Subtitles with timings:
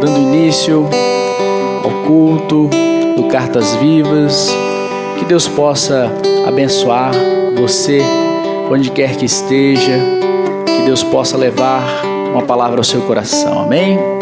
[0.00, 0.88] Dando início
[1.84, 2.70] ao culto
[3.14, 4.48] do Cartas Vivas.
[5.18, 6.10] Que Deus possa
[6.46, 7.12] abençoar
[7.54, 8.00] você
[8.70, 9.98] onde quer que esteja.
[10.64, 11.82] Que Deus possa levar
[12.32, 13.60] uma palavra ao seu coração.
[13.60, 14.13] Amém?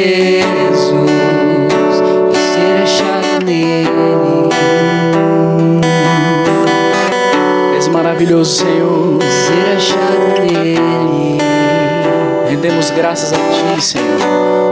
[0.00, 1.10] Jesus.
[2.32, 4.48] E ser achado nele.
[7.76, 9.18] Esse maravilhoso Senhor.
[9.22, 11.38] Ser achado nele.
[12.48, 14.69] Rendemos graças a Ti, Senhor.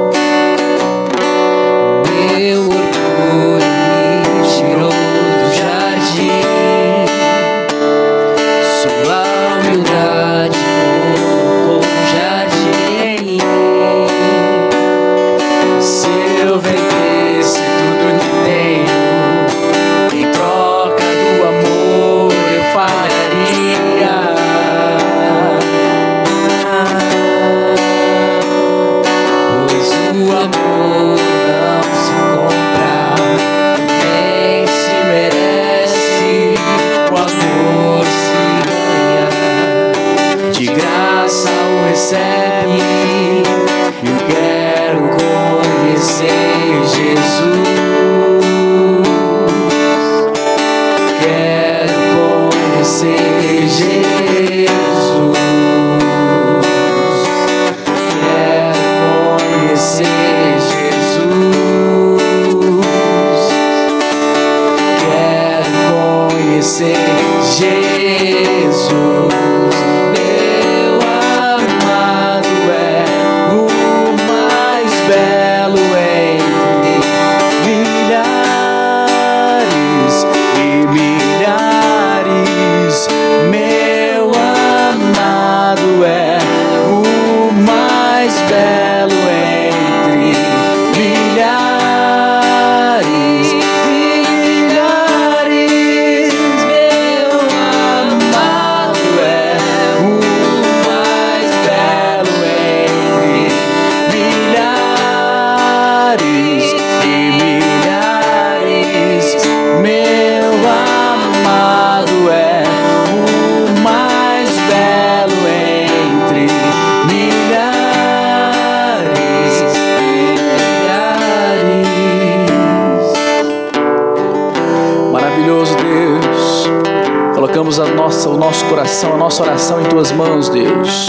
[129.68, 131.08] Nossa oração em tuas mãos, Deus.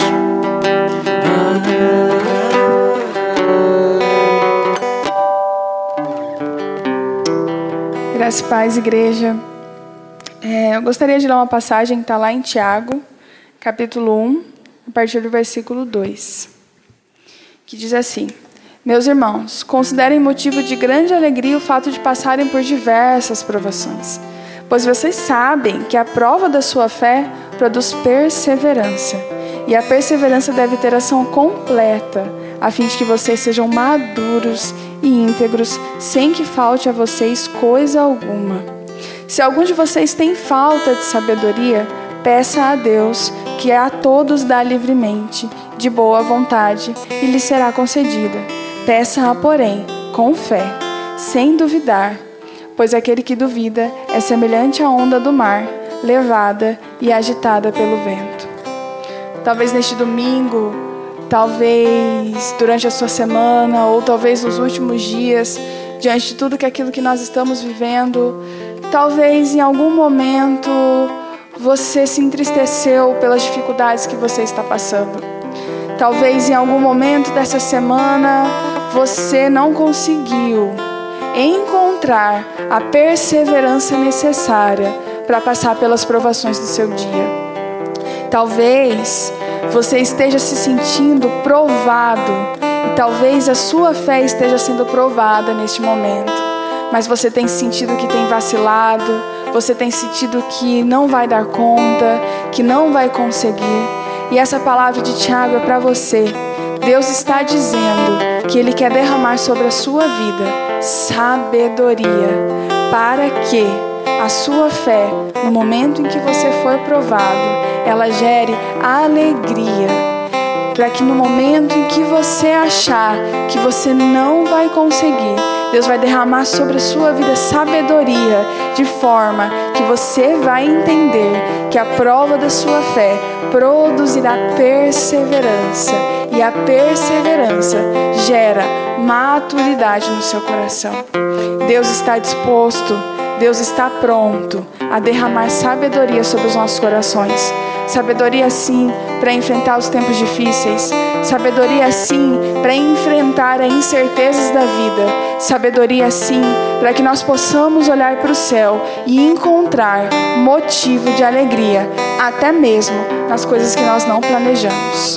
[8.16, 9.36] Graças paz, igreja.
[10.42, 13.02] É, eu gostaria de ler uma passagem que está lá em Tiago,
[13.60, 14.44] capítulo 1,
[14.90, 16.50] a partir do versículo 2,
[17.66, 18.28] que diz assim:
[18.84, 24.20] Meus irmãos, considerem motivo de grande alegria o fato de passarem por diversas provações,
[24.68, 27.30] pois vocês sabem que a prova da sua fé
[27.60, 29.18] produz perseverança,
[29.68, 32.24] e a perseverança deve ter ação completa,
[32.62, 34.74] a fim de que vocês sejam maduros
[35.04, 38.64] e íntegros, sem que falte a vocês coisa alguma.
[39.28, 41.86] Se algum de vocês tem falta de sabedoria,
[42.24, 45.48] peça a Deus, que a todos dá livremente,
[45.78, 48.40] de boa vontade e lhe será concedida.
[48.86, 50.64] Peça-a, porém, com fé,
[51.18, 52.18] sem duvidar,
[52.78, 55.64] pois aquele que duvida é semelhante à onda do mar,
[56.02, 58.48] levada e agitada pelo vento.
[59.44, 60.74] Talvez neste domingo,
[61.30, 65.60] talvez durante a sua semana, ou talvez nos últimos dias,
[66.00, 68.44] diante de tudo que aquilo que nós estamos vivendo,
[68.92, 70.69] talvez em algum momento
[71.57, 75.22] você se entristeceu pelas dificuldades que você está passando.
[75.98, 78.46] Talvez em algum momento dessa semana
[78.94, 80.72] você não conseguiu
[81.36, 87.28] encontrar a perseverança necessária para passar pelas provações do seu dia.
[88.31, 89.31] Talvez
[89.72, 92.31] você esteja se sentindo provado
[92.88, 96.34] e talvez a sua fé esteja sendo provada neste momento,
[96.92, 99.22] mas você tem sentido que tem vacilado,
[99.54, 102.20] você tem sentido que não vai dar conta,
[102.52, 103.88] que não vai conseguir.
[104.32, 106.25] E essa palavra de Tiago é para você.
[106.84, 112.30] Deus está dizendo que Ele quer derramar sobre a sua vida sabedoria
[112.90, 113.88] para que
[114.22, 115.08] a sua fé,
[115.44, 117.48] no momento em que você for provado,
[117.86, 118.54] ela gere
[118.84, 119.88] alegria.
[120.76, 123.16] Para que no momento em que você achar
[123.50, 125.36] que você não vai conseguir,
[125.72, 128.46] Deus vai derramar sobre a sua vida sabedoria,
[128.76, 133.18] de forma que você vai entender que a prova da sua fé
[133.52, 135.94] produzirá perseverança,
[136.32, 137.78] e a perseverança
[138.26, 138.64] gera
[139.00, 140.92] maturidade no seu coração.
[141.68, 142.98] Deus está disposto,
[143.39, 147.53] Deus está pronto a derramar sabedoria sobre os nossos corações.
[147.88, 148.91] Sabedoria sim
[149.21, 150.91] para enfrentar os tempos difíceis.
[151.24, 155.39] Sabedoria sim para enfrentar as incertezas da vida.
[155.39, 156.41] Sabedoria sim
[156.81, 160.09] para que nós possamos olhar para o céu e encontrar
[160.39, 161.89] motivo de alegria,
[162.21, 162.97] até mesmo
[163.30, 165.15] nas coisas que nós não planejamos.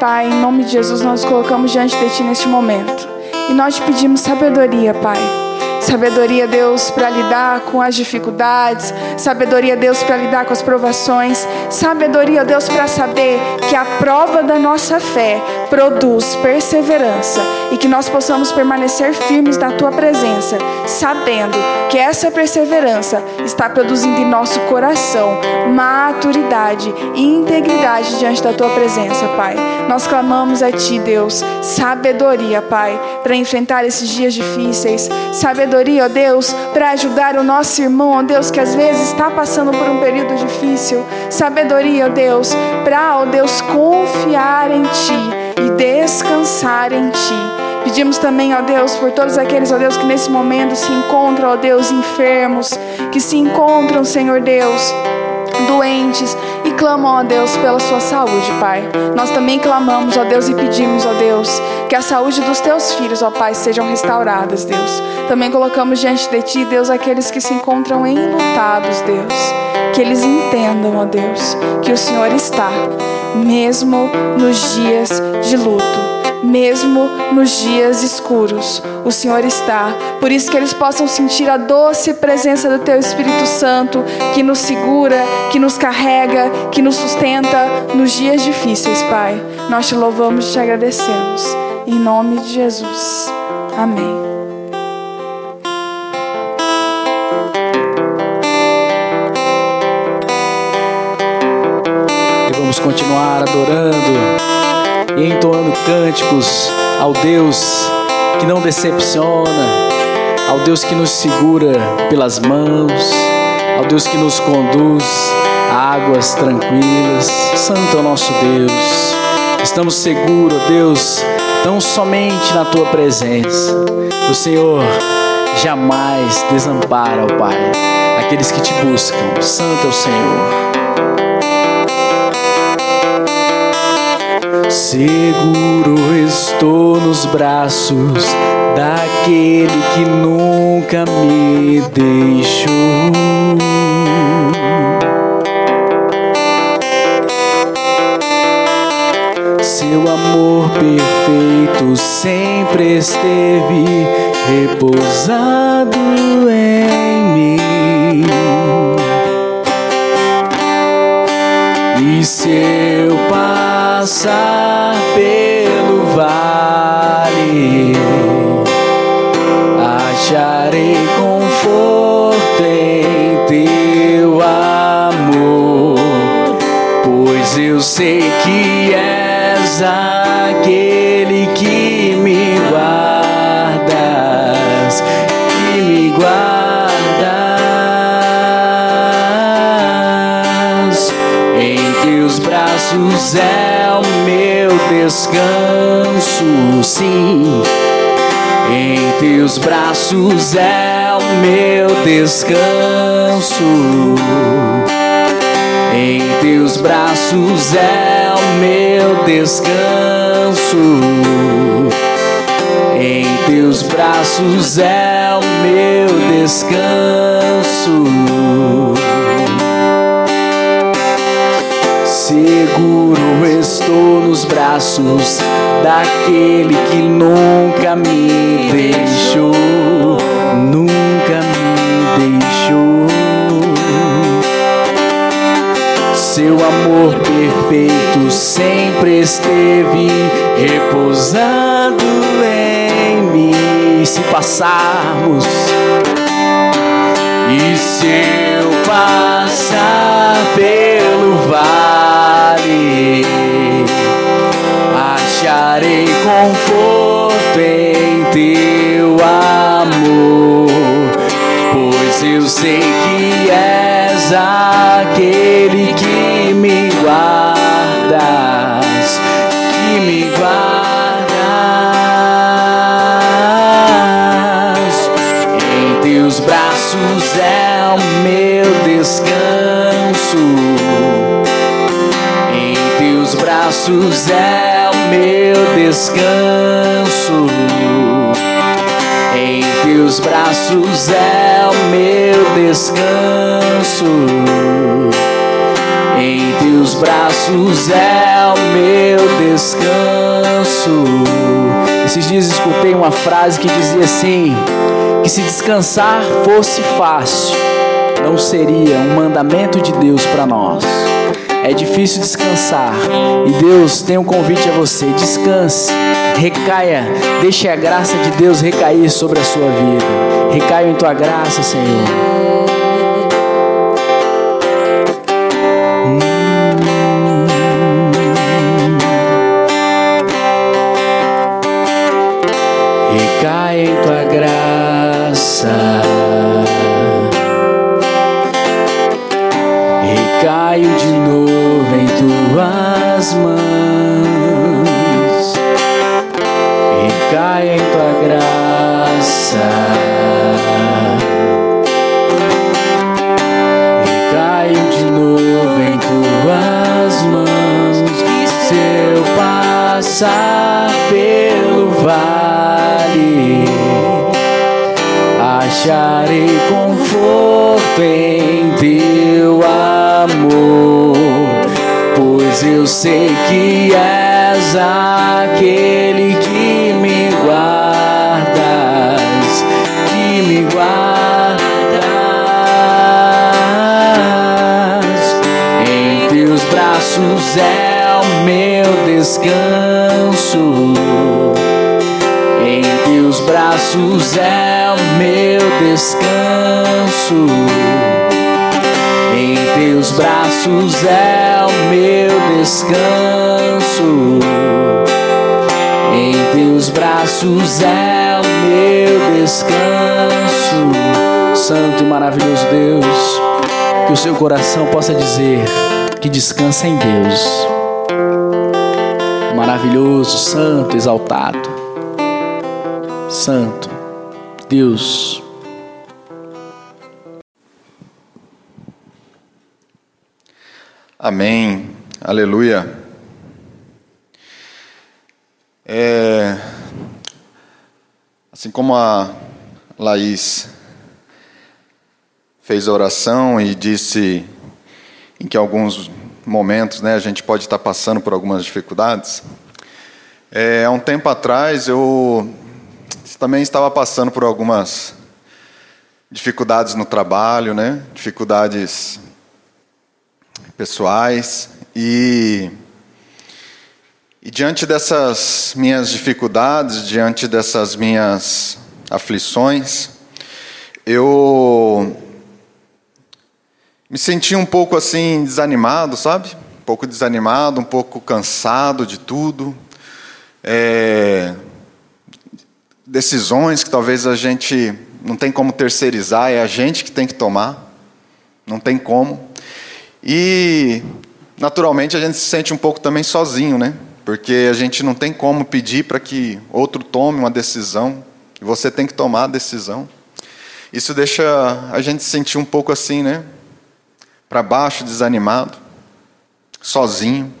[0.00, 3.06] Pai, em nome de Jesus, nós nos colocamos diante de Ti neste momento.
[3.50, 5.45] E nós te pedimos sabedoria, Pai
[5.86, 8.92] Sabedoria, Deus, para lidar com as dificuldades.
[9.16, 11.46] Sabedoria, Deus, para lidar com as provações.
[11.70, 13.38] Sabedoria, Deus, para saber
[13.68, 15.40] que a prova da nossa fé
[15.70, 17.40] produz perseverança
[17.70, 21.56] e que nós possamos permanecer firmes na tua presença, sabendo
[21.88, 25.40] que essa perseverança está produzindo em nosso coração
[25.72, 29.54] maturidade e integridade diante da tua presença, Pai.
[29.88, 36.52] Nós clamamos a ti, Deus, sabedoria, Pai, para enfrentar esses dias difíceis, sabedoria, ó Deus,
[36.72, 40.34] para ajudar o nosso irmão, ó Deus, que às vezes está passando por um período
[40.36, 47.34] difícil, sabedoria, ó Deus, para, ó Deus, confiar em ti e descansar em Ti.
[47.84, 51.56] Pedimos também, ó Deus, por todos aqueles, ó Deus, que nesse momento se encontram, ó
[51.56, 52.70] Deus, enfermos,
[53.12, 54.92] que se encontram, Senhor Deus,
[55.66, 58.88] doentes e clamam, ó Deus, pela sua saúde, Pai.
[59.14, 63.22] Nós também clamamos, ó Deus, e pedimos, ó Deus, que a saúde dos teus filhos,
[63.22, 65.02] ó Pai, sejam restauradas, Deus.
[65.28, 69.34] Também colocamos diante de Ti, Deus, aqueles que se encontram enlutados, Deus.
[69.94, 72.70] Que eles entendam, ó Deus, que o Senhor está,
[73.34, 75.10] mesmo nos dias
[75.48, 79.92] de luto mesmo nos dias escuros, o Senhor está.
[80.20, 84.04] Por isso que eles possam sentir a doce presença do Teu Espírito Santo,
[84.34, 89.40] que nos segura, que nos carrega, que nos sustenta nos dias difíceis, Pai.
[89.70, 91.42] Nós te louvamos e te agradecemos.
[91.86, 93.32] Em nome de Jesus.
[93.76, 94.26] Amém.
[102.58, 104.75] Vamos continuar adorando
[105.16, 106.70] e entoando cânticos
[107.00, 107.90] ao Deus
[108.40, 109.66] que não decepciona,
[110.48, 111.74] ao Deus que nos segura
[112.08, 112.92] pelas mãos,
[113.76, 115.04] ao Deus que nos conduz
[115.70, 117.26] a águas tranquilas.
[117.54, 118.72] Santo é o nosso Deus.
[119.62, 121.24] Estamos seguros, Deus,
[121.62, 123.84] tão somente na tua presença.
[124.30, 124.82] O Senhor
[125.62, 127.56] jamais desampara, ó Pai,
[128.18, 129.40] aqueles que te buscam.
[129.40, 131.35] Santo é o Senhor.
[134.76, 138.24] Seguro estou nos braços
[138.76, 142.70] daquele que nunca me deixou.
[149.62, 154.06] Seu amor perfeito sempre esteve
[154.46, 155.98] repousado
[156.50, 158.26] em mim.
[162.20, 163.16] E seu
[164.06, 167.92] passar pelo vale,
[169.82, 175.98] acharei conforto em teu amor,
[177.02, 180.15] pois eu sei que és és
[195.16, 197.62] descanso, sim.
[198.70, 203.64] Em teus braços é o meu descanso.
[205.94, 210.76] Em teus braços é o meu descanso.
[213.00, 218.04] Em teus braços é o meu descanso.
[222.26, 225.38] Seguro estou nos braços
[225.80, 229.52] daquele que nunca me deixou,
[230.56, 231.40] nunca
[232.18, 233.06] me deixou.
[236.16, 240.10] Seu amor perfeito sempre esteve
[240.56, 242.02] repousando
[242.44, 244.04] em mim.
[244.04, 245.44] Se passarmos
[247.48, 251.95] e se eu passar pelo vale,
[254.94, 260.70] acharei conforto em teu amor,
[261.72, 263.15] pois eu sei que
[286.06, 287.46] descanso.
[289.34, 294.04] Em teus braços é o meu descanso.
[296.18, 301.04] Em teus braços é o meu descanso.
[302.04, 304.56] Esses dias escutei uma frase que dizia assim:
[305.22, 307.56] que se descansar fosse fácil,
[308.22, 310.84] não seria um mandamento de Deus para nós.
[311.66, 312.94] É difícil descansar
[313.44, 315.92] e Deus tem um convite a você: descanse,
[316.36, 317.04] recaia,
[317.40, 320.54] deixe a graça de Deus recair sobre a sua vida.
[320.54, 322.45] Recaia em tua graça, Senhor.
[372.96, 378.56] Sei que és aquele que me guardas,
[380.08, 381.60] que me guardas.
[385.86, 390.94] Em teus braços é o meu descanso.
[392.66, 395.60] Em teus braços é o meu
[395.90, 397.46] descanso.
[399.76, 404.38] Teus braços é o meu descanso.
[406.14, 409.76] Em teus braços é o meu descanso.
[411.54, 413.40] Santo e maravilhoso Deus,
[414.06, 415.62] que o seu coração possa dizer
[416.22, 417.68] que descansa em Deus.
[419.54, 421.68] Maravilhoso, santo, exaltado.
[423.28, 423.90] Santo,
[424.70, 425.45] Deus.
[431.28, 431.90] Amém.
[432.20, 432.88] Aleluia.
[435.84, 436.56] É,
[438.52, 439.34] assim como a
[439.98, 440.68] Laís
[442.62, 444.48] fez a oração e disse
[445.40, 446.08] em que alguns
[446.46, 449.42] momentos né, a gente pode estar passando por algumas dificuldades.
[450.52, 452.54] É, há um tempo atrás eu
[453.36, 455.12] também estava passando por algumas
[456.30, 459.25] dificuldades no trabalho, né, dificuldades
[460.76, 462.70] pessoais e
[464.42, 468.78] e diante dessas minhas dificuldades, diante dessas minhas
[469.10, 470.10] aflições,
[471.04, 472.16] eu
[474.08, 476.56] me senti um pouco assim desanimado, sabe?
[476.86, 479.76] pouco desanimado, um pouco cansado de tudo.
[480.62, 481.52] É,
[483.04, 487.34] decisões que talvez a gente não tem como terceirizar, é a gente que tem que
[487.34, 487.92] tomar,
[488.64, 489.50] não tem como.
[490.28, 491.04] E,
[491.56, 493.94] naturalmente, a gente se sente um pouco também sozinho, né?
[494.24, 498.24] Porque a gente não tem como pedir para que outro tome uma decisão,
[498.60, 500.08] você tem que tomar a decisão.
[500.92, 501.44] Isso deixa
[501.92, 503.44] a gente se sentir um pouco assim, né?
[504.48, 505.78] Para baixo, desanimado,
[506.82, 507.54] sozinho.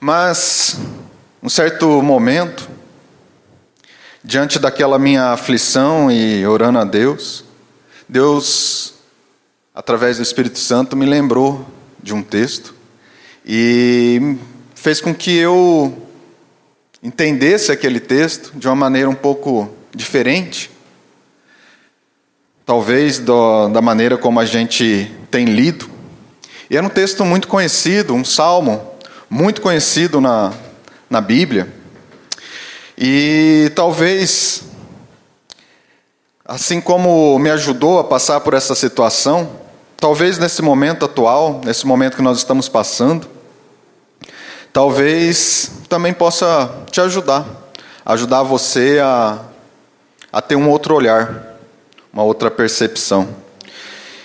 [0.00, 0.78] Mas,
[1.42, 2.66] um certo momento,
[4.24, 7.44] diante daquela minha aflição e orando a Deus,
[8.08, 8.94] Deus,
[9.78, 11.64] através do Espírito Santo, me lembrou
[12.02, 12.74] de um texto
[13.46, 14.36] e
[14.74, 15.96] fez com que eu
[17.00, 20.68] entendesse aquele texto de uma maneira um pouco diferente,
[22.66, 25.88] talvez do, da maneira como a gente tem lido.
[26.68, 28.84] E era um texto muito conhecido, um salmo
[29.30, 30.52] muito conhecido na,
[31.08, 31.72] na Bíblia.
[32.98, 34.64] E talvez,
[36.44, 39.67] assim como me ajudou a passar por essa situação,
[40.00, 43.26] talvez nesse momento atual, nesse momento que nós estamos passando,
[44.72, 47.44] talvez também possa te ajudar,
[48.06, 49.44] ajudar você a,
[50.32, 51.58] a ter um outro olhar,
[52.12, 53.28] uma outra percepção.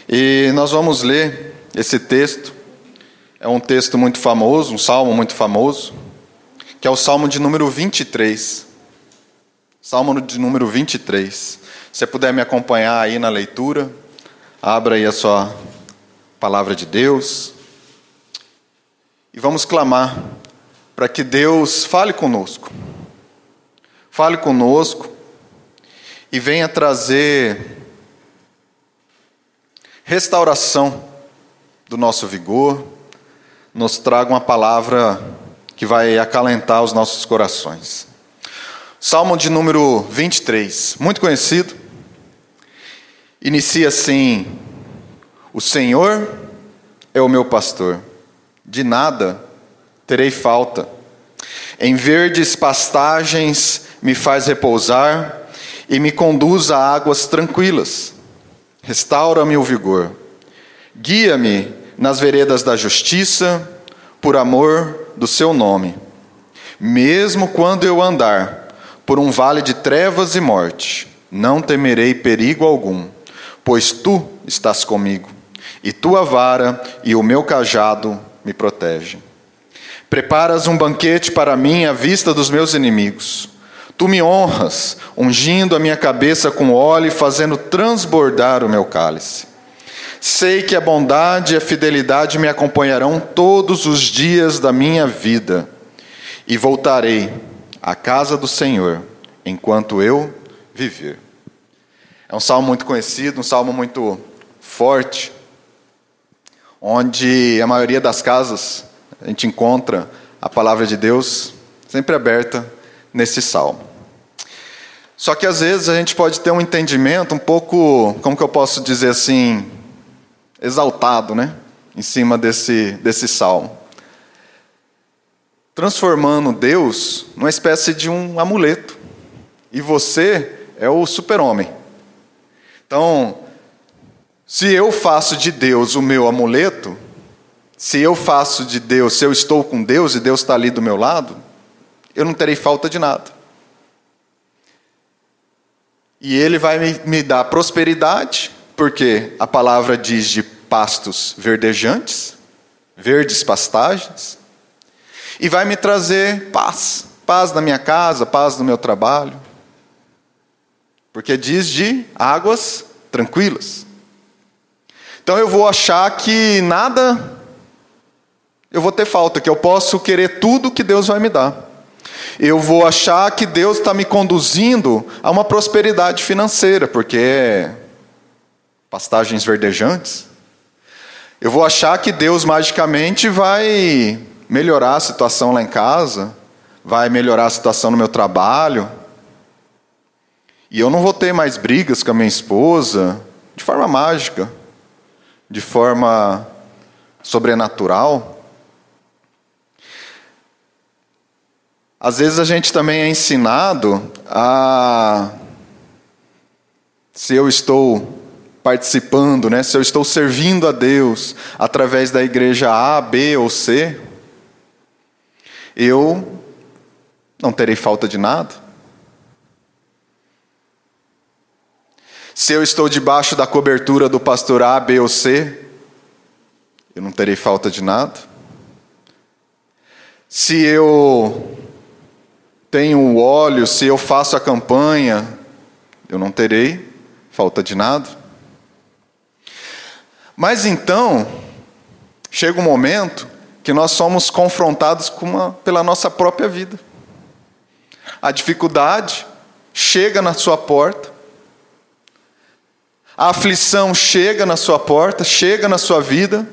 [0.08, 2.54] E nós vamos ler esse texto,
[3.40, 5.94] é um texto muito famoso, um salmo muito famoso,
[6.80, 8.68] que é o Salmo de número 23.
[9.82, 11.34] Salmo de número 23.
[11.34, 11.60] Se
[11.92, 13.90] você puder me acompanhar aí na leitura,
[14.66, 15.54] abra aí a sua
[16.40, 17.52] palavra de Deus.
[19.34, 20.24] E vamos clamar
[20.96, 22.72] para que Deus fale conosco.
[24.10, 25.10] Fale conosco
[26.32, 27.78] e venha trazer
[30.06, 31.10] restauração
[31.90, 32.86] do nosso vigor,
[33.74, 35.22] nos traga uma palavra
[35.76, 38.08] que vai acalentar os nossos corações.
[38.98, 41.83] Salmo de número 23, muito conhecido.
[43.44, 44.48] Inicia assim:
[45.54, 46.30] O Senhor
[47.14, 48.00] é o meu pastor,
[48.66, 49.38] de nada
[50.08, 50.88] terei falta.
[51.78, 55.42] Em verdes pastagens me faz repousar
[55.90, 58.14] e me conduz a águas tranquilas.
[58.82, 60.12] Restaura-me o vigor.
[60.96, 63.70] Guia-me nas veredas da justiça,
[64.22, 65.96] por amor do seu nome.
[66.80, 68.70] Mesmo quando eu andar
[69.06, 73.08] por um vale de trevas e morte, não temerei perigo algum,
[73.64, 75.30] pois tu estás comigo,
[75.84, 79.22] e tua vara e o meu cajado me protegem.
[80.10, 83.50] Preparas um banquete para mim à vista dos meus inimigos.
[83.98, 89.48] Tu me honras, ungindo a minha cabeça com óleo e fazendo transbordar o meu cálice.
[90.20, 95.68] Sei que a bondade e a fidelidade me acompanharão todos os dias da minha vida,
[96.48, 97.32] e voltarei
[97.82, 99.02] à casa do Senhor
[99.46, 100.34] enquanto eu
[100.74, 101.18] viver.
[102.34, 104.20] É um salmo muito conhecido, um salmo muito
[104.60, 105.32] forte,
[106.82, 108.86] onde a maioria das casas
[109.22, 110.10] a gente encontra
[110.42, 111.54] a palavra de Deus
[111.88, 112.68] sempre aberta
[113.14, 113.82] nesse salmo.
[115.16, 118.50] Só que às vezes a gente pode ter um entendimento um pouco, como que eu
[118.50, 119.72] posso dizer assim,
[120.60, 121.56] exaltado, né?
[121.96, 123.78] Em cima desse, desse salmo.
[125.76, 128.98] Transformando Deus numa espécie de um amuleto.
[129.72, 131.83] E você é o super-homem.
[132.94, 133.40] Então,
[134.46, 136.96] se eu faço de Deus o meu amuleto,
[137.76, 140.80] se eu faço de Deus, se eu estou com Deus e Deus está ali do
[140.80, 141.36] meu lado,
[142.16, 143.32] eu não terei falta de nada.
[146.22, 152.38] E Ele vai me, dar prosperidade, porque a palavra diz de pastos verdejantes,
[152.96, 154.38] verdes pastagens,
[155.40, 159.42] e vai me trazer paz, paz na minha casa, paz no meu trabalho,
[161.14, 163.86] porque diz de águas tranquilas.
[165.24, 167.40] Então eu vou achar que nada
[168.72, 171.70] eu vou ter falta, que eu posso querer tudo que Deus vai me dar.
[172.40, 177.76] Eu vou achar que Deus está me conduzindo a uma prosperidade financeira, porque é
[178.90, 180.26] pastagens verdejantes.
[181.40, 186.36] Eu vou achar que Deus magicamente vai melhorar a situação lá em casa,
[186.84, 188.90] vai melhorar a situação no meu trabalho.
[190.74, 193.22] E eu não vou ter mais brigas com a minha esposa
[193.56, 194.52] de forma mágica,
[195.48, 196.48] de forma
[197.22, 198.44] sobrenatural.
[202.00, 205.30] Às vezes a gente também é ensinado a.
[207.14, 208.20] Se eu estou
[208.64, 209.62] participando, né?
[209.62, 214.02] se eu estou servindo a Deus através da igreja A, B ou C,
[215.76, 216.42] eu
[217.40, 218.63] não terei falta de nada.
[222.36, 225.66] Se eu estou debaixo da cobertura do pastor A, B ou C,
[226.96, 228.20] eu não terei falta de nada.
[230.28, 231.60] Se eu
[232.72, 235.38] tenho óleo, se eu faço a campanha,
[236.10, 236.92] eu não terei
[237.30, 238.10] falta de nada.
[240.36, 241.28] Mas então,
[242.32, 243.28] chega um momento
[243.64, 246.80] que nós somos confrontados uma, pela nossa própria vida.
[248.20, 249.26] A dificuldade
[249.72, 251.13] chega na sua porta,
[253.18, 256.48] a aflição chega na sua porta, chega na sua vida,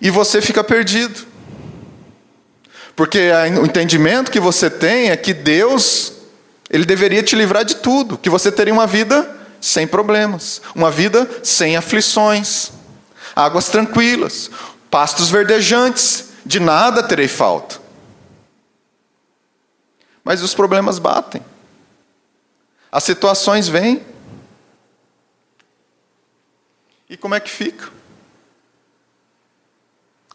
[0.00, 1.26] e você fica perdido.
[2.94, 6.12] Porque o entendimento que você tem é que Deus,
[6.68, 11.28] Ele deveria te livrar de tudo, que você teria uma vida sem problemas, uma vida
[11.42, 12.72] sem aflições,
[13.34, 14.50] águas tranquilas,
[14.90, 17.80] pastos verdejantes, de nada terei falta.
[20.24, 21.42] Mas os problemas batem,
[22.90, 24.02] as situações vêm,
[27.12, 27.90] e como é que fica?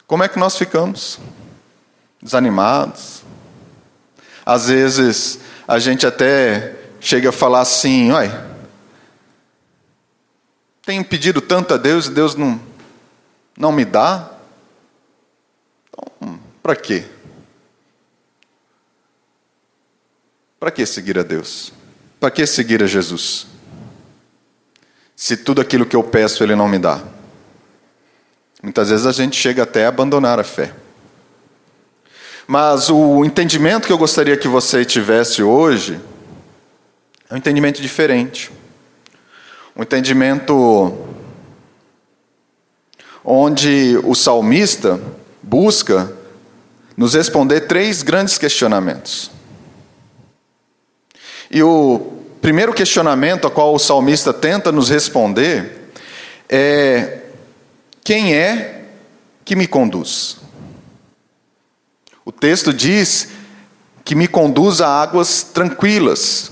[0.05, 1.19] Como é que nós ficamos?
[2.21, 3.23] Desanimados.
[4.45, 8.47] Às vezes a gente até chega a falar assim: olha,
[10.83, 12.61] tenho pedido tanto a Deus e Deus não,
[13.57, 14.33] não me dá.
[15.89, 17.05] Então, para quê?
[20.59, 21.73] Para que seguir a Deus?
[22.19, 23.56] Para que seguir a Jesus?
[25.17, 27.01] Se tudo aquilo que eu peço Ele não me dá?
[28.61, 30.71] Muitas vezes a gente chega até a abandonar a fé.
[32.45, 35.99] Mas o entendimento que eu gostaria que você tivesse hoje
[37.27, 38.51] é um entendimento diferente.
[39.75, 40.95] Um entendimento
[43.25, 45.01] onde o salmista
[45.41, 46.13] busca
[46.95, 49.31] nos responder três grandes questionamentos.
[51.49, 52.16] E o
[52.47, 55.91] primeiro questionamento a qual o salmista tenta nos responder
[56.47, 57.23] é:
[58.05, 58.85] quem é
[59.43, 60.37] que me conduz?
[62.23, 63.27] O texto diz
[64.05, 66.49] que me conduz a águas tranquilas,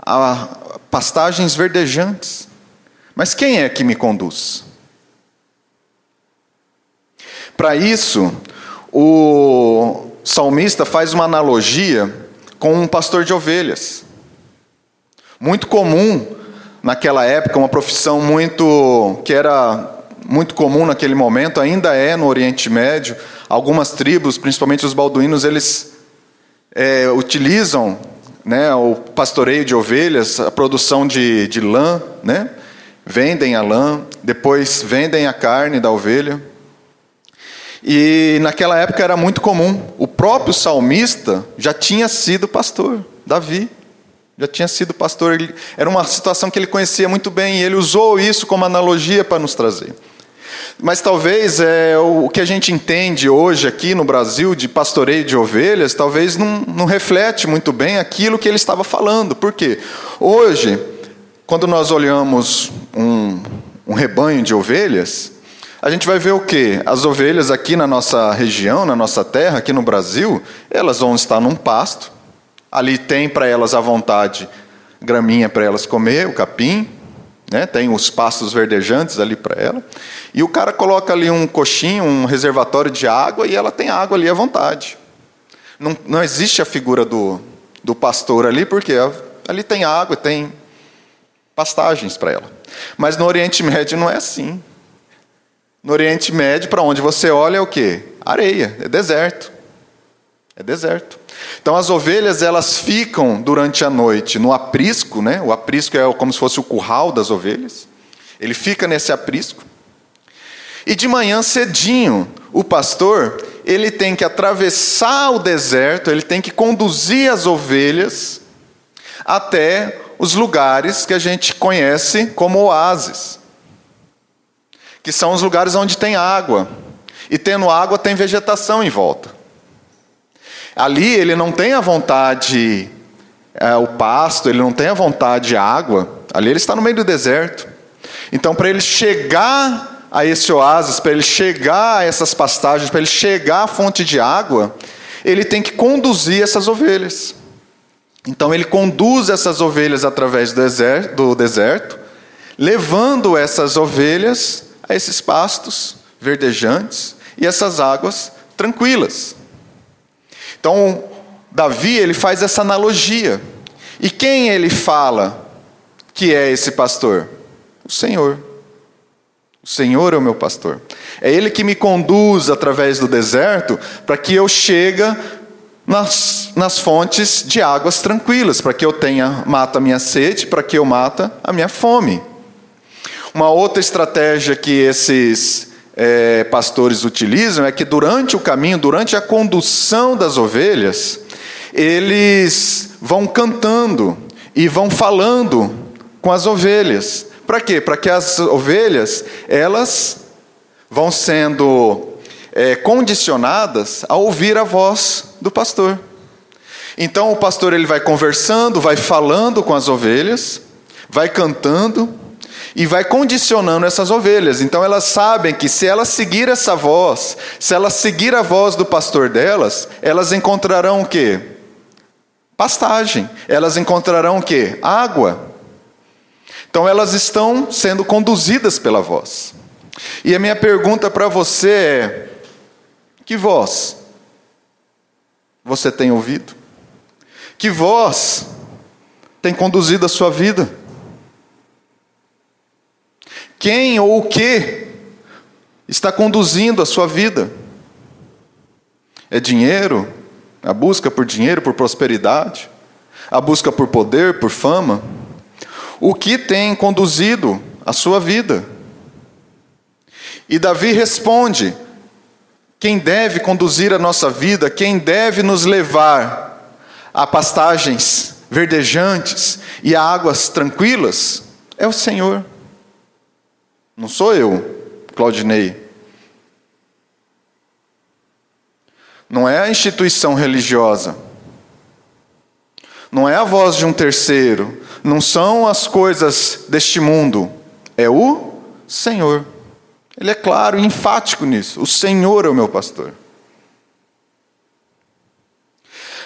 [0.00, 0.48] a
[0.90, 2.48] pastagens verdejantes.
[3.14, 4.64] Mas quem é que me conduz?
[7.56, 8.34] Para isso,
[8.92, 12.12] o salmista faz uma analogia
[12.58, 14.05] com um pastor de ovelhas.
[15.38, 16.26] Muito comum
[16.82, 19.92] naquela época, uma profissão muito que era
[20.28, 23.16] muito comum naquele momento, ainda é no Oriente Médio.
[23.48, 25.96] Algumas tribos, principalmente os balduínos, eles
[26.74, 27.98] é, utilizam
[28.44, 32.50] né, o pastoreio de ovelhas, a produção de, de lã, né?
[33.04, 36.42] vendem a lã, depois vendem a carne da ovelha.
[37.82, 39.80] E naquela época era muito comum.
[39.96, 43.70] O próprio salmista já tinha sido pastor, Davi.
[44.38, 47.74] Já tinha sido pastor, ele, era uma situação que ele conhecia muito bem e ele
[47.74, 49.94] usou isso como analogia para nos trazer.
[50.78, 55.34] Mas talvez é, o que a gente entende hoje aqui no Brasil de pastoreio de
[55.34, 59.34] ovelhas, talvez não, não reflete muito bem aquilo que ele estava falando.
[59.34, 59.78] Por quê?
[60.20, 60.78] Hoje,
[61.46, 63.42] quando nós olhamos um,
[63.86, 65.32] um rebanho de ovelhas,
[65.80, 66.82] a gente vai ver o quê?
[66.84, 71.40] As ovelhas aqui na nossa região, na nossa terra, aqui no Brasil, elas vão estar
[71.40, 72.12] num pasto,
[72.70, 74.48] Ali tem para elas à vontade
[75.00, 76.88] graminha para elas comer, o capim,
[77.50, 77.66] né?
[77.66, 79.84] tem os pastos verdejantes ali para ela.
[80.34, 84.16] E o cara coloca ali um coxinho, um reservatório de água e ela tem água
[84.16, 84.98] ali à vontade.
[85.78, 87.40] Não, não existe a figura do,
[87.84, 88.94] do pastor ali, porque
[89.46, 90.52] ali tem água, tem
[91.54, 92.50] pastagens para ela.
[92.96, 94.62] Mas no Oriente Médio não é assim.
[95.82, 98.02] No Oriente Médio, para onde você olha é o quê?
[98.24, 99.52] Areia, é deserto.
[100.58, 101.18] É deserto.
[101.60, 105.42] Então as ovelhas elas ficam durante a noite no aprisco, né?
[105.42, 107.86] O aprisco é como se fosse o curral das ovelhas.
[108.40, 109.62] Ele fica nesse aprisco.
[110.86, 116.50] E de manhã cedinho, o pastor, ele tem que atravessar o deserto, ele tem que
[116.50, 118.40] conduzir as ovelhas
[119.26, 123.38] até os lugares que a gente conhece como oásis.
[125.02, 126.66] Que são os lugares onde tem água.
[127.28, 129.35] E tendo água tem vegetação em volta.
[130.76, 132.90] Ali ele não tem a vontade,
[133.54, 136.06] é, o pasto, ele não tem a vontade de água.
[136.34, 137.66] Ali ele está no meio do deserto.
[138.30, 143.08] Então, para ele chegar a esse oásis, para ele chegar a essas pastagens, para ele
[143.08, 144.74] chegar à fonte de água,
[145.24, 147.34] ele tem que conduzir essas ovelhas.
[148.26, 151.98] Então ele conduz essas ovelhas através do deserto,
[152.58, 159.36] levando essas ovelhas a esses pastos verdejantes e essas águas tranquilas.
[160.66, 161.04] Então,
[161.52, 163.40] Davi, ele faz essa analogia.
[164.00, 165.48] E quem ele fala
[166.12, 167.28] que é esse pastor?
[167.84, 168.36] O Senhor.
[169.62, 170.80] O Senhor é o meu pastor.
[171.20, 175.04] É Ele que me conduz através do deserto para que eu chegue
[175.86, 180.64] nas, nas fontes de águas tranquilas, para que eu tenha, mata a minha sede, para
[180.64, 182.20] que eu mata a minha fome.
[183.32, 189.20] Uma outra estratégia que esses é, pastores utilizam é que durante o caminho, durante a
[189.20, 191.20] condução das ovelhas,
[191.72, 194.16] eles vão cantando
[194.54, 195.74] e vão falando
[196.20, 197.26] com as ovelhas.
[197.46, 197.80] Para quê?
[197.80, 200.26] Para que as ovelhas, elas
[200.90, 202.08] vão sendo
[202.52, 205.98] é, condicionadas a ouvir a voz do pastor.
[206.98, 210.60] Então o pastor ele vai conversando, vai falando com as ovelhas,
[211.08, 212.25] vai cantando
[212.74, 214.60] e vai condicionando essas ovelhas.
[214.60, 218.84] Então elas sabem que se elas seguir essa voz, se elas seguir a voz do
[218.84, 221.40] pastor delas, elas encontrarão o quê?
[222.56, 223.28] Pastagem.
[223.46, 224.78] Elas encontrarão o quê?
[224.82, 225.52] Água.
[226.68, 229.54] Então elas estão sendo conduzidas pela voz.
[230.24, 232.28] E a minha pergunta para você é:
[233.24, 233.96] que voz
[235.64, 236.54] você tem ouvido?
[237.58, 238.46] Que voz
[239.42, 240.68] tem conduzido a sua vida?
[243.58, 244.86] Quem ou o que
[245.88, 247.50] está conduzindo a sua vida?
[249.30, 250.12] É dinheiro?
[250.62, 252.68] A busca por dinheiro, por prosperidade?
[253.30, 255.02] A busca por poder, por fama?
[256.00, 258.64] o que tem conduzido a sua vida.
[260.48, 261.76] E Davi responde:
[262.78, 266.76] quem deve conduzir a nossa vida, quem deve nos levar
[267.12, 271.42] a pastagens verdejantes e a águas tranquilas,
[271.76, 272.44] é o Senhor.
[273.96, 275.86] Não sou eu, Claudinei.
[279.28, 281.16] Não é a instituição religiosa.
[283.10, 287.50] Não é a voz de um terceiro, não são as coisas deste mundo,
[287.96, 289.44] é o Senhor.
[290.20, 291.80] Ele é claro e enfático nisso.
[291.80, 293.12] O Senhor é o meu pastor.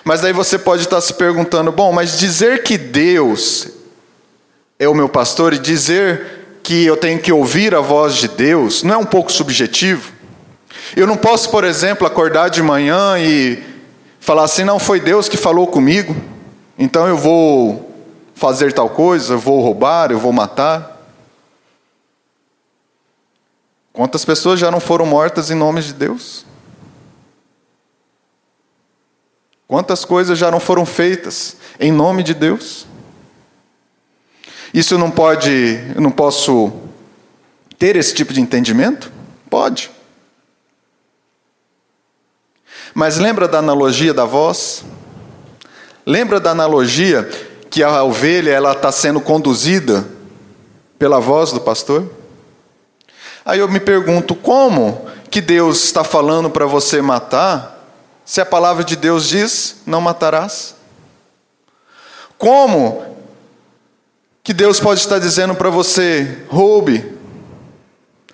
[0.05, 3.69] Mas aí você pode estar se perguntando: bom, mas dizer que Deus
[4.79, 6.40] é o meu pastor e dizer
[6.71, 10.13] que eu tenho que ouvir a voz de Deus não é um pouco subjetivo?
[10.95, 13.61] Eu não posso, por exemplo, acordar de manhã e
[14.21, 16.15] falar assim: não foi Deus que falou comigo.
[16.79, 17.93] Então eu vou
[18.37, 20.97] fazer tal coisa, eu vou roubar, eu vou matar.
[23.93, 26.47] Quantas pessoas já não foram mortas em nome de Deus?
[29.67, 32.87] Quantas coisas já não foram feitas em nome de Deus?
[34.73, 35.51] Isso não pode,
[35.95, 36.73] eu não posso
[37.79, 39.11] ter esse tipo de entendimento?
[39.49, 39.91] Pode.
[42.95, 44.85] Mas lembra da analogia da voz?
[46.07, 47.25] Lembra da analogia
[47.71, 50.07] que a ovelha ela está sendo conduzida
[50.99, 52.11] pela voz do pastor?
[53.45, 57.79] Aí eu me pergunto como que Deus está falando para você matar,
[58.25, 60.75] se a palavra de Deus diz não matarás?
[62.37, 63.11] Como
[64.43, 67.19] que Deus pode estar dizendo para você roube,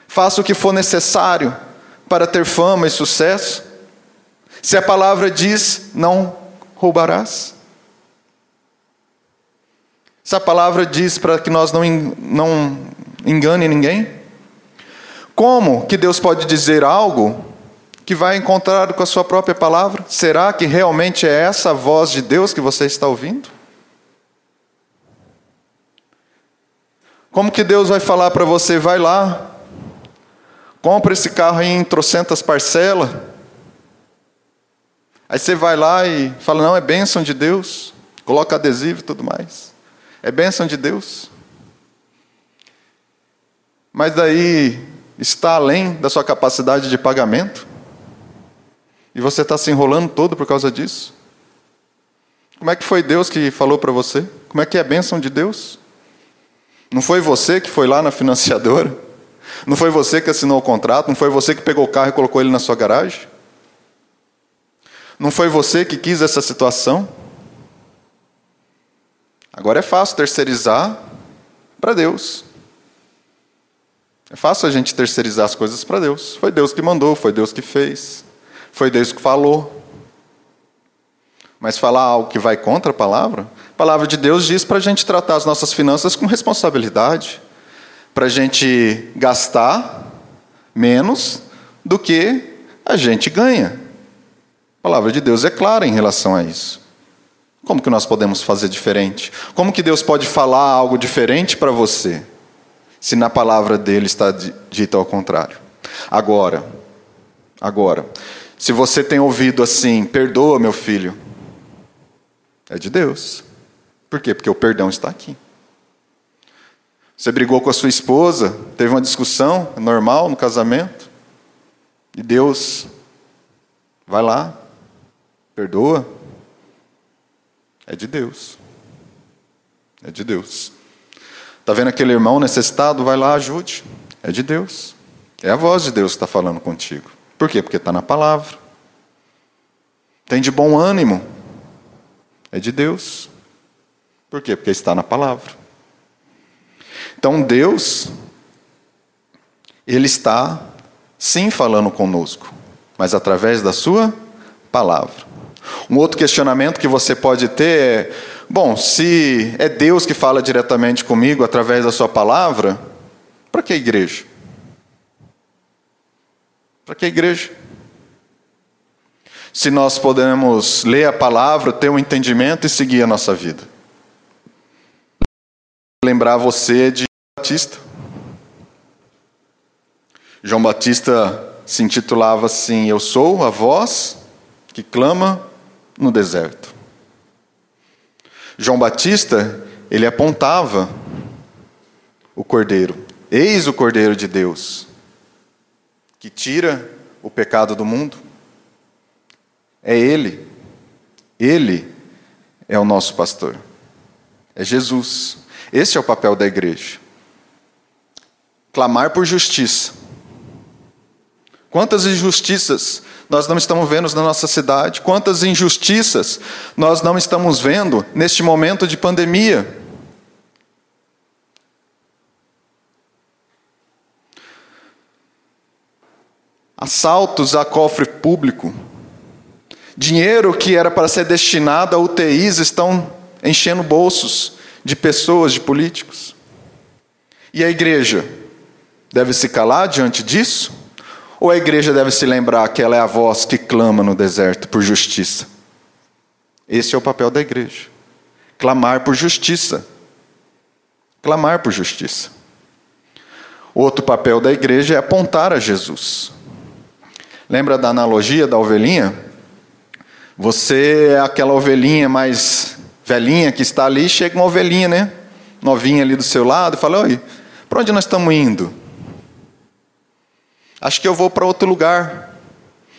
[0.06, 1.54] faça o que for necessário
[2.08, 3.64] para ter fama e sucesso,
[4.62, 6.36] se a palavra diz não
[6.74, 7.54] roubarás?
[10.24, 11.82] Essa palavra diz para que nós não,
[12.18, 12.78] não
[13.24, 14.08] engane ninguém.
[15.36, 17.44] Como que Deus pode dizer algo
[18.04, 20.04] que vai encontrar com a sua própria palavra?
[20.08, 23.55] Será que realmente é essa a voz de Deus que você está ouvindo?
[27.36, 29.54] Como que Deus vai falar para você, vai lá,
[30.80, 33.10] compra esse carro em trocentas parcelas,
[35.28, 37.92] aí você vai lá e fala, não, é bênção de Deus,
[38.24, 39.74] coloca adesivo e tudo mais.
[40.22, 41.30] É bênção de Deus.
[43.92, 44.82] Mas daí
[45.18, 47.66] está além da sua capacidade de pagamento.
[49.14, 51.12] E você está se enrolando todo por causa disso.
[52.58, 54.26] Como é que foi Deus que falou para você?
[54.48, 55.78] Como é que é a bênção de Deus?
[56.92, 58.96] Não foi você que foi lá na financiadora?
[59.66, 61.08] Não foi você que assinou o contrato?
[61.08, 63.20] Não foi você que pegou o carro e colocou ele na sua garagem?
[65.18, 67.08] Não foi você que quis essa situação?
[69.52, 70.98] Agora é fácil terceirizar
[71.80, 72.44] para Deus.
[74.30, 76.36] É fácil a gente terceirizar as coisas para Deus.
[76.36, 78.24] Foi Deus que mandou, foi Deus que fez,
[78.72, 79.75] foi Deus que falou.
[81.66, 84.80] Mas falar algo que vai contra a palavra, a palavra de Deus diz para a
[84.80, 87.40] gente tratar as nossas finanças com responsabilidade.
[88.14, 90.12] para a gente gastar
[90.72, 91.42] menos
[91.84, 93.80] do que a gente ganha.
[94.78, 96.80] A palavra de Deus é clara em relação a isso.
[97.66, 99.32] Como que nós podemos fazer diferente?
[99.52, 102.22] Como que Deus pode falar algo diferente para você,
[103.00, 104.32] se na palavra dele está
[104.70, 105.58] dito ao contrário?
[106.08, 106.64] Agora,
[107.60, 108.06] agora,
[108.56, 111.25] se você tem ouvido assim, perdoa meu filho,
[112.68, 113.44] é de Deus.
[114.08, 114.34] Por quê?
[114.34, 115.36] Porque o perdão está aqui.
[117.16, 121.08] Você brigou com a sua esposa, teve uma discussão normal no casamento,
[122.16, 122.86] e Deus
[124.06, 124.54] vai lá,
[125.54, 126.06] perdoa.
[127.86, 128.58] É de Deus.
[130.04, 130.72] É de Deus.
[131.60, 133.04] Está vendo aquele irmão necessitado?
[133.04, 133.84] Vai lá, ajude.
[134.22, 134.94] É de Deus.
[135.42, 137.10] É a voz de Deus que está falando contigo.
[137.38, 137.62] Por quê?
[137.62, 138.58] Porque está na palavra.
[140.24, 141.24] Tem de bom ânimo.
[142.56, 143.28] É de Deus.
[144.30, 144.56] Por quê?
[144.56, 145.52] Porque está na palavra.
[147.18, 148.08] Então Deus,
[149.86, 150.62] Ele está
[151.18, 152.50] sim falando conosco,
[152.96, 154.10] mas através da Sua
[154.72, 155.26] palavra.
[155.90, 158.12] Um outro questionamento que você pode ter é:
[158.48, 162.80] bom, se é Deus que fala diretamente comigo através da Sua palavra,
[163.52, 164.24] para que igreja?
[166.86, 167.50] Para que igreja?
[169.56, 173.62] Se nós podemos ler a palavra, ter um entendimento e seguir a nossa vida.
[176.04, 177.06] Lembrar você de
[177.38, 177.78] Batista.
[180.42, 184.18] João Batista se intitulava assim: Eu sou a voz
[184.74, 185.48] que clama
[185.98, 186.74] no deserto.
[188.58, 190.86] João Batista, ele apontava
[192.34, 193.06] o cordeiro.
[193.30, 194.86] Eis o cordeiro de Deus,
[196.20, 196.90] que tira
[197.22, 198.25] o pecado do mundo.
[199.88, 200.44] É ele.
[201.38, 201.88] Ele
[202.68, 203.56] é o nosso pastor.
[204.52, 205.38] É Jesus.
[205.72, 206.98] Esse é o papel da igreja.
[208.72, 209.92] Clamar por justiça.
[211.70, 215.02] Quantas injustiças nós não estamos vendo na nossa cidade?
[215.02, 216.40] Quantas injustiças
[216.76, 219.80] nós não estamos vendo neste momento de pandemia?
[226.76, 228.74] Assaltos a cofre público.
[229.96, 233.10] Dinheiro que era para ser destinado a UTIs estão
[233.42, 234.54] enchendo bolsos
[234.84, 236.36] de pessoas, de políticos.
[237.52, 238.24] E a igreja
[239.10, 240.72] deve se calar diante disso?
[241.40, 244.68] Ou a igreja deve se lembrar que ela é a voz que clama no deserto
[244.68, 245.46] por justiça?
[246.68, 247.88] Esse é o papel da igreja.
[248.58, 249.86] Clamar por justiça.
[251.22, 252.30] Clamar por justiça.
[253.74, 256.32] Outro papel da igreja é apontar a Jesus.
[257.48, 259.25] Lembra da analogia da ovelhinha?
[260.38, 265.12] Você é aquela ovelhinha mais velhinha que está ali, chega uma ovelhinha, né?
[265.62, 267.20] Novinha ali do seu lado, e fala: Oi,
[267.68, 268.72] para onde nós estamos indo?
[270.80, 272.36] Acho que eu vou para outro lugar.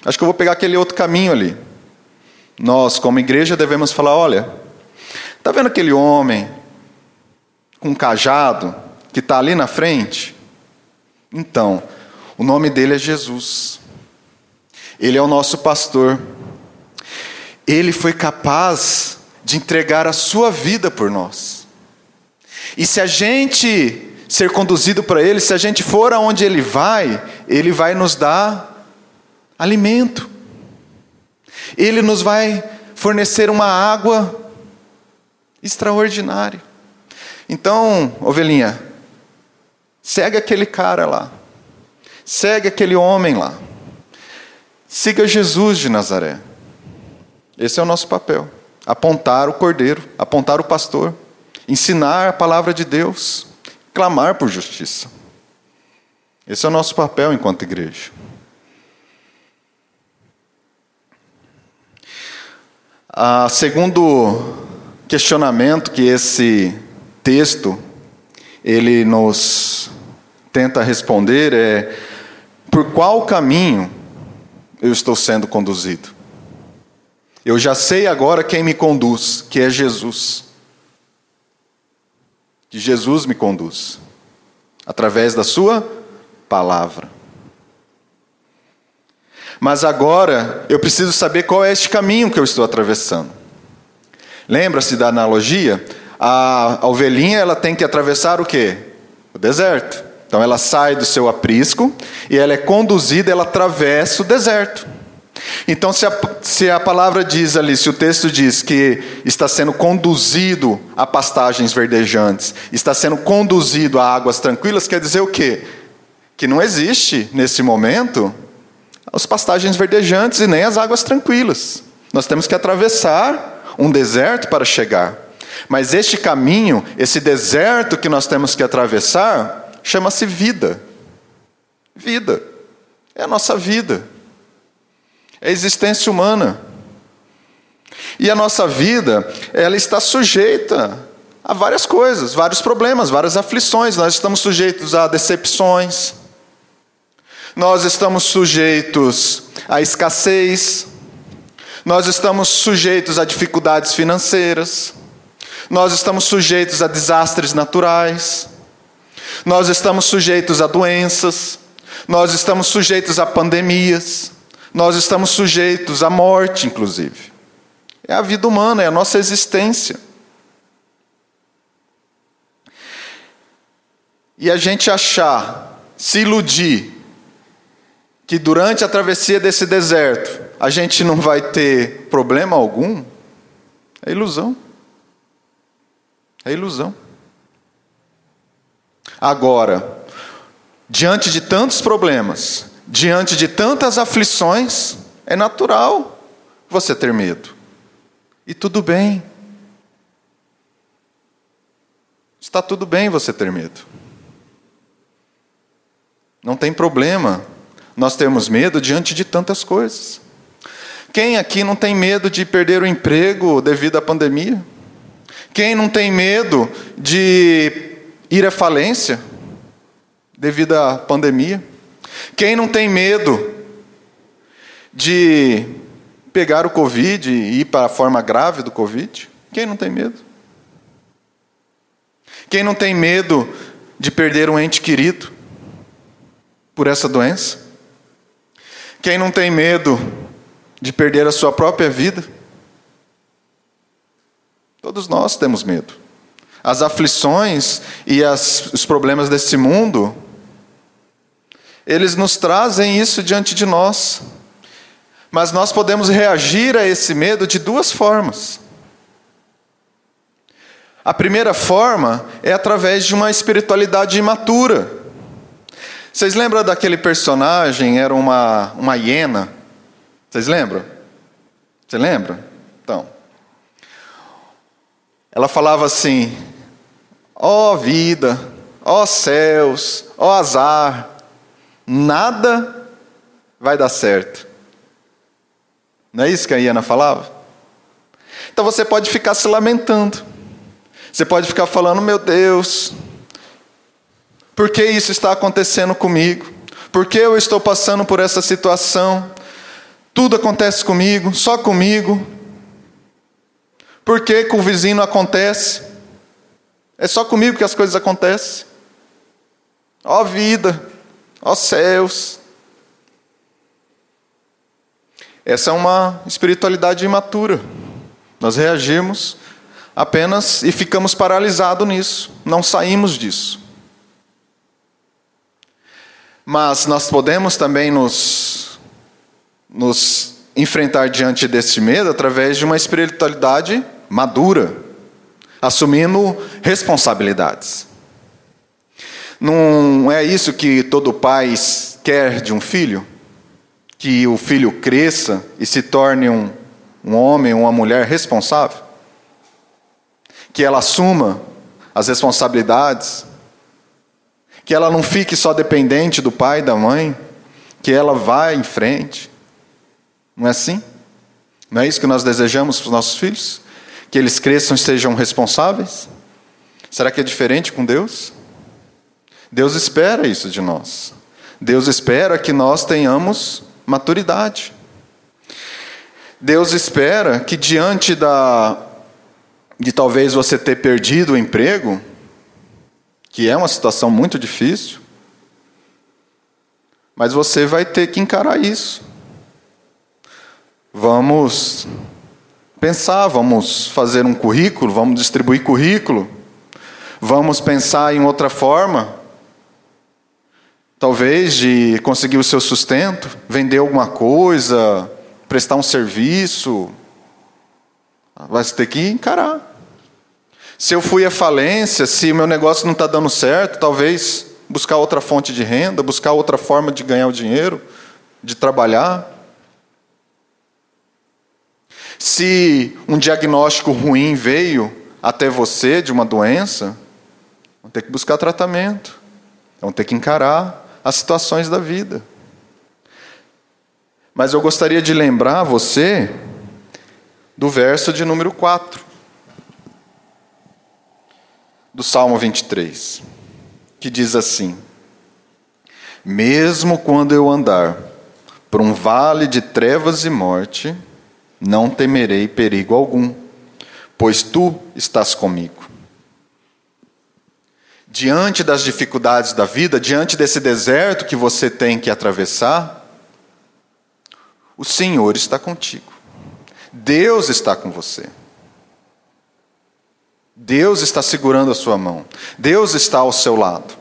[0.04, 1.56] Acho que eu vou pegar aquele outro caminho ali.
[2.60, 4.50] Nós, como igreja, devemos falar: olha,
[5.38, 6.50] está vendo aquele homem
[7.80, 8.74] com um cajado
[9.14, 10.36] que está ali na frente?
[11.32, 11.84] Então,
[12.38, 13.80] o nome dele é Jesus.
[15.00, 16.20] Ele é o nosso pastor.
[17.68, 21.68] Ele foi capaz de entregar a sua vida por nós.
[22.78, 27.22] E se a gente ser conduzido para Ele, se a gente for aonde Ele vai,
[27.48, 28.86] Ele vai nos dar
[29.60, 30.30] alimento.
[31.78, 32.64] Ele nos vai
[32.96, 34.52] fornecer uma água
[35.62, 36.62] extraordinária.
[37.50, 38.80] Então, ovelhinha,
[40.02, 41.32] segue aquele cara lá,
[42.26, 43.54] segue aquele homem lá,
[44.88, 46.40] siga Jesus de Nazaré.
[47.58, 48.48] Esse é o nosso papel
[48.88, 51.14] apontar o cordeiro, apontar o pastor,
[51.68, 53.46] ensinar a palavra de Deus,
[53.94, 55.10] clamar por justiça.
[56.48, 58.12] Esse é o nosso papel enquanto igreja.
[63.10, 64.56] Ah, segundo
[65.06, 66.74] questionamento que esse
[67.22, 67.78] texto
[68.64, 69.90] ele nos
[70.54, 71.98] tenta responder é
[72.72, 73.92] por qual caminho
[74.82, 76.17] eu estou sendo conduzido?
[77.48, 80.44] Eu já sei agora quem me conduz, que é Jesus.
[82.70, 84.00] Que Jesus me conduz
[84.86, 85.82] através da Sua
[86.50, 87.10] palavra.
[89.62, 93.32] Mas agora eu preciso saber qual é este caminho que eu estou atravessando.
[94.46, 95.86] Lembra-se da analogia?
[96.20, 98.76] A, ovelhinha ela tem que atravessar o quê?
[99.34, 100.04] O deserto.
[100.28, 101.96] Então ela sai do seu aprisco
[102.30, 104.97] e ela é conduzida, ela atravessa o deserto.
[105.68, 109.74] Então, se a, se a palavra diz ali, se o texto diz que está sendo
[109.74, 115.64] conduzido a pastagens verdejantes, está sendo conduzido a águas tranquilas, quer dizer o quê?
[116.36, 118.34] Que não existe, nesse momento,
[119.12, 121.84] as pastagens verdejantes e nem as águas tranquilas.
[122.14, 125.16] Nós temos que atravessar um deserto para chegar.
[125.68, 130.80] Mas este caminho, esse deserto que nós temos que atravessar, chama-se vida.
[131.96, 132.42] Vida.
[133.16, 134.04] É a nossa vida
[135.42, 136.60] é a existência humana.
[138.20, 141.08] E a nossa vida, ela está sujeita
[141.44, 143.96] a várias coisas, vários problemas, várias aflições.
[143.96, 146.14] Nós estamos sujeitos a decepções,
[147.56, 150.88] nós estamos sujeitos à escassez,
[151.86, 154.94] nós estamos sujeitos a dificuldades financeiras,
[155.70, 158.50] nós estamos sujeitos a desastres naturais,
[159.46, 161.60] nós estamos sujeitos a doenças,
[162.08, 164.37] nós estamos sujeitos a pandemias
[164.78, 167.34] nós estamos sujeitos à morte, inclusive.
[168.08, 170.00] É a vida humana, é a nossa existência.
[174.38, 176.94] E a gente achar, se iludir,
[178.28, 183.04] que durante a travessia desse deserto a gente não vai ter problema algum,
[184.06, 184.56] é ilusão.
[186.46, 186.94] É ilusão.
[189.20, 190.04] Agora,
[190.88, 196.24] diante de tantos problemas, diante de tantas aflições, é natural
[196.70, 197.50] você ter medo.
[198.46, 199.22] E tudo bem.
[202.40, 203.82] Está tudo bem você ter medo.
[206.42, 207.46] Não tem problema
[207.96, 210.22] nós termos medo diante de tantas coisas.
[211.12, 214.64] Quem aqui não tem medo de perder o emprego devido à pandemia?
[215.54, 217.98] Quem não tem medo de
[218.30, 219.20] ir à falência
[220.38, 221.62] devido à pandemia?
[222.36, 223.56] Quem não tem medo
[224.94, 225.66] de
[226.34, 229.30] pegar o Covid e ir para a forma grave do Covid?
[229.54, 230.16] Quem não tem medo?
[232.50, 233.48] Quem não tem medo
[234.00, 235.32] de perder um ente querido
[236.74, 237.60] por essa doença?
[239.02, 240.00] Quem não tem medo
[240.82, 242.24] de perder a sua própria vida?
[244.82, 245.94] Todos nós temos medo.
[246.64, 250.16] As aflições e as, os problemas desse mundo
[251.88, 254.22] eles nos trazem isso diante de nós.
[255.32, 258.60] Mas nós podemos reagir a esse medo de duas formas.
[261.04, 264.92] A primeira forma é através de uma espiritualidade imatura.
[266.12, 269.48] Vocês lembram daquele personagem, era uma, uma hiena?
[270.30, 270.84] Vocês lembram?
[271.88, 272.44] Você lembra?
[272.84, 273.08] Então.
[275.32, 276.38] Ela falava assim:
[277.34, 278.38] ó oh, vida,
[278.84, 281.17] ó oh, céus, ó oh, azar,
[281.88, 282.90] nada
[283.58, 284.46] vai dar certo.
[286.12, 287.32] Não é isso que a Iana falava?
[288.52, 290.24] Então você pode ficar se lamentando.
[291.12, 292.92] Você pode ficar falando: meu Deus,
[294.56, 296.52] por que isso está acontecendo comigo?
[296.92, 299.32] Por que eu estou passando por essa situação?
[300.14, 302.26] Tudo acontece comigo, só comigo.
[304.04, 305.84] Por que com o vizinho acontece?
[306.98, 308.66] É só comigo que as coisas acontecem.
[310.04, 310.82] Ó vida,
[311.42, 312.40] Ó céus!
[315.46, 317.62] Essa é uma espiritualidade imatura.
[318.40, 319.38] Nós reagimos
[319.96, 323.60] apenas e ficamos paralisados nisso, não saímos disso.
[326.46, 328.78] Mas nós podemos também nos,
[329.70, 334.76] nos enfrentar diante deste medo através de uma espiritualidade madura,
[335.62, 337.88] assumindo responsabilidades.
[339.40, 341.54] Não é isso que todo pai
[342.04, 343.06] quer de um filho?
[343.98, 346.52] Que o filho cresça e se torne um,
[347.04, 348.80] um homem, uma mulher responsável?
[350.52, 351.42] Que ela assuma
[351.94, 353.26] as responsabilidades?
[354.66, 357.16] Que ela não fique só dependente do pai e da mãe?
[357.82, 359.30] Que ela vá em frente?
[360.36, 360.82] Não é assim?
[361.70, 363.62] Não é isso que nós desejamos para os nossos filhos?
[364.10, 366.10] Que eles cresçam e sejam responsáveis?
[366.90, 368.34] Será que é diferente com Deus?
[369.52, 371.14] Deus espera isso de nós.
[371.60, 374.74] Deus espera que nós tenhamos maturidade.
[376.40, 378.84] Deus espera que diante da
[379.80, 382.02] de talvez você ter perdido o emprego,
[383.30, 385.00] que é uma situação muito difícil,
[387.16, 389.04] mas você vai ter que encarar isso.
[390.92, 391.88] Vamos
[392.80, 396.28] pensar, vamos fazer um currículo, vamos distribuir currículo,
[397.22, 399.17] vamos pensar em outra forma
[401.00, 405.10] talvez de conseguir o seu sustento, vender alguma coisa,
[405.48, 406.92] prestar um serviço,
[408.50, 409.76] vai ter que encarar.
[410.78, 415.22] Se eu fui à falência, se meu negócio não está dando certo, talvez buscar outra
[415.22, 417.82] fonte de renda, buscar outra forma de ganhar o dinheiro,
[418.44, 419.34] de trabalhar.
[422.20, 426.98] Se um diagnóstico ruim veio até você de uma doença,
[427.82, 429.20] vão ter que buscar tratamento,
[429.80, 432.22] vão ter que encarar as situações da vida.
[434.36, 436.30] Mas eu gostaria de lembrar você
[437.56, 439.06] do verso de número 4
[441.94, 443.22] do Salmo 23,
[444.02, 444.78] que diz assim:
[446.26, 447.98] Mesmo quando eu andar
[448.70, 450.94] por um vale de trevas e morte,
[451.58, 453.34] não temerei perigo algum,
[454.18, 455.87] pois tu estás comigo.
[458.18, 463.06] Diante das dificuldades da vida, diante desse deserto que você tem que atravessar,
[464.76, 466.12] o Senhor está contigo.
[466.92, 468.26] Deus está com você.
[470.56, 472.26] Deus está segurando a sua mão.
[472.58, 473.94] Deus está ao seu lado.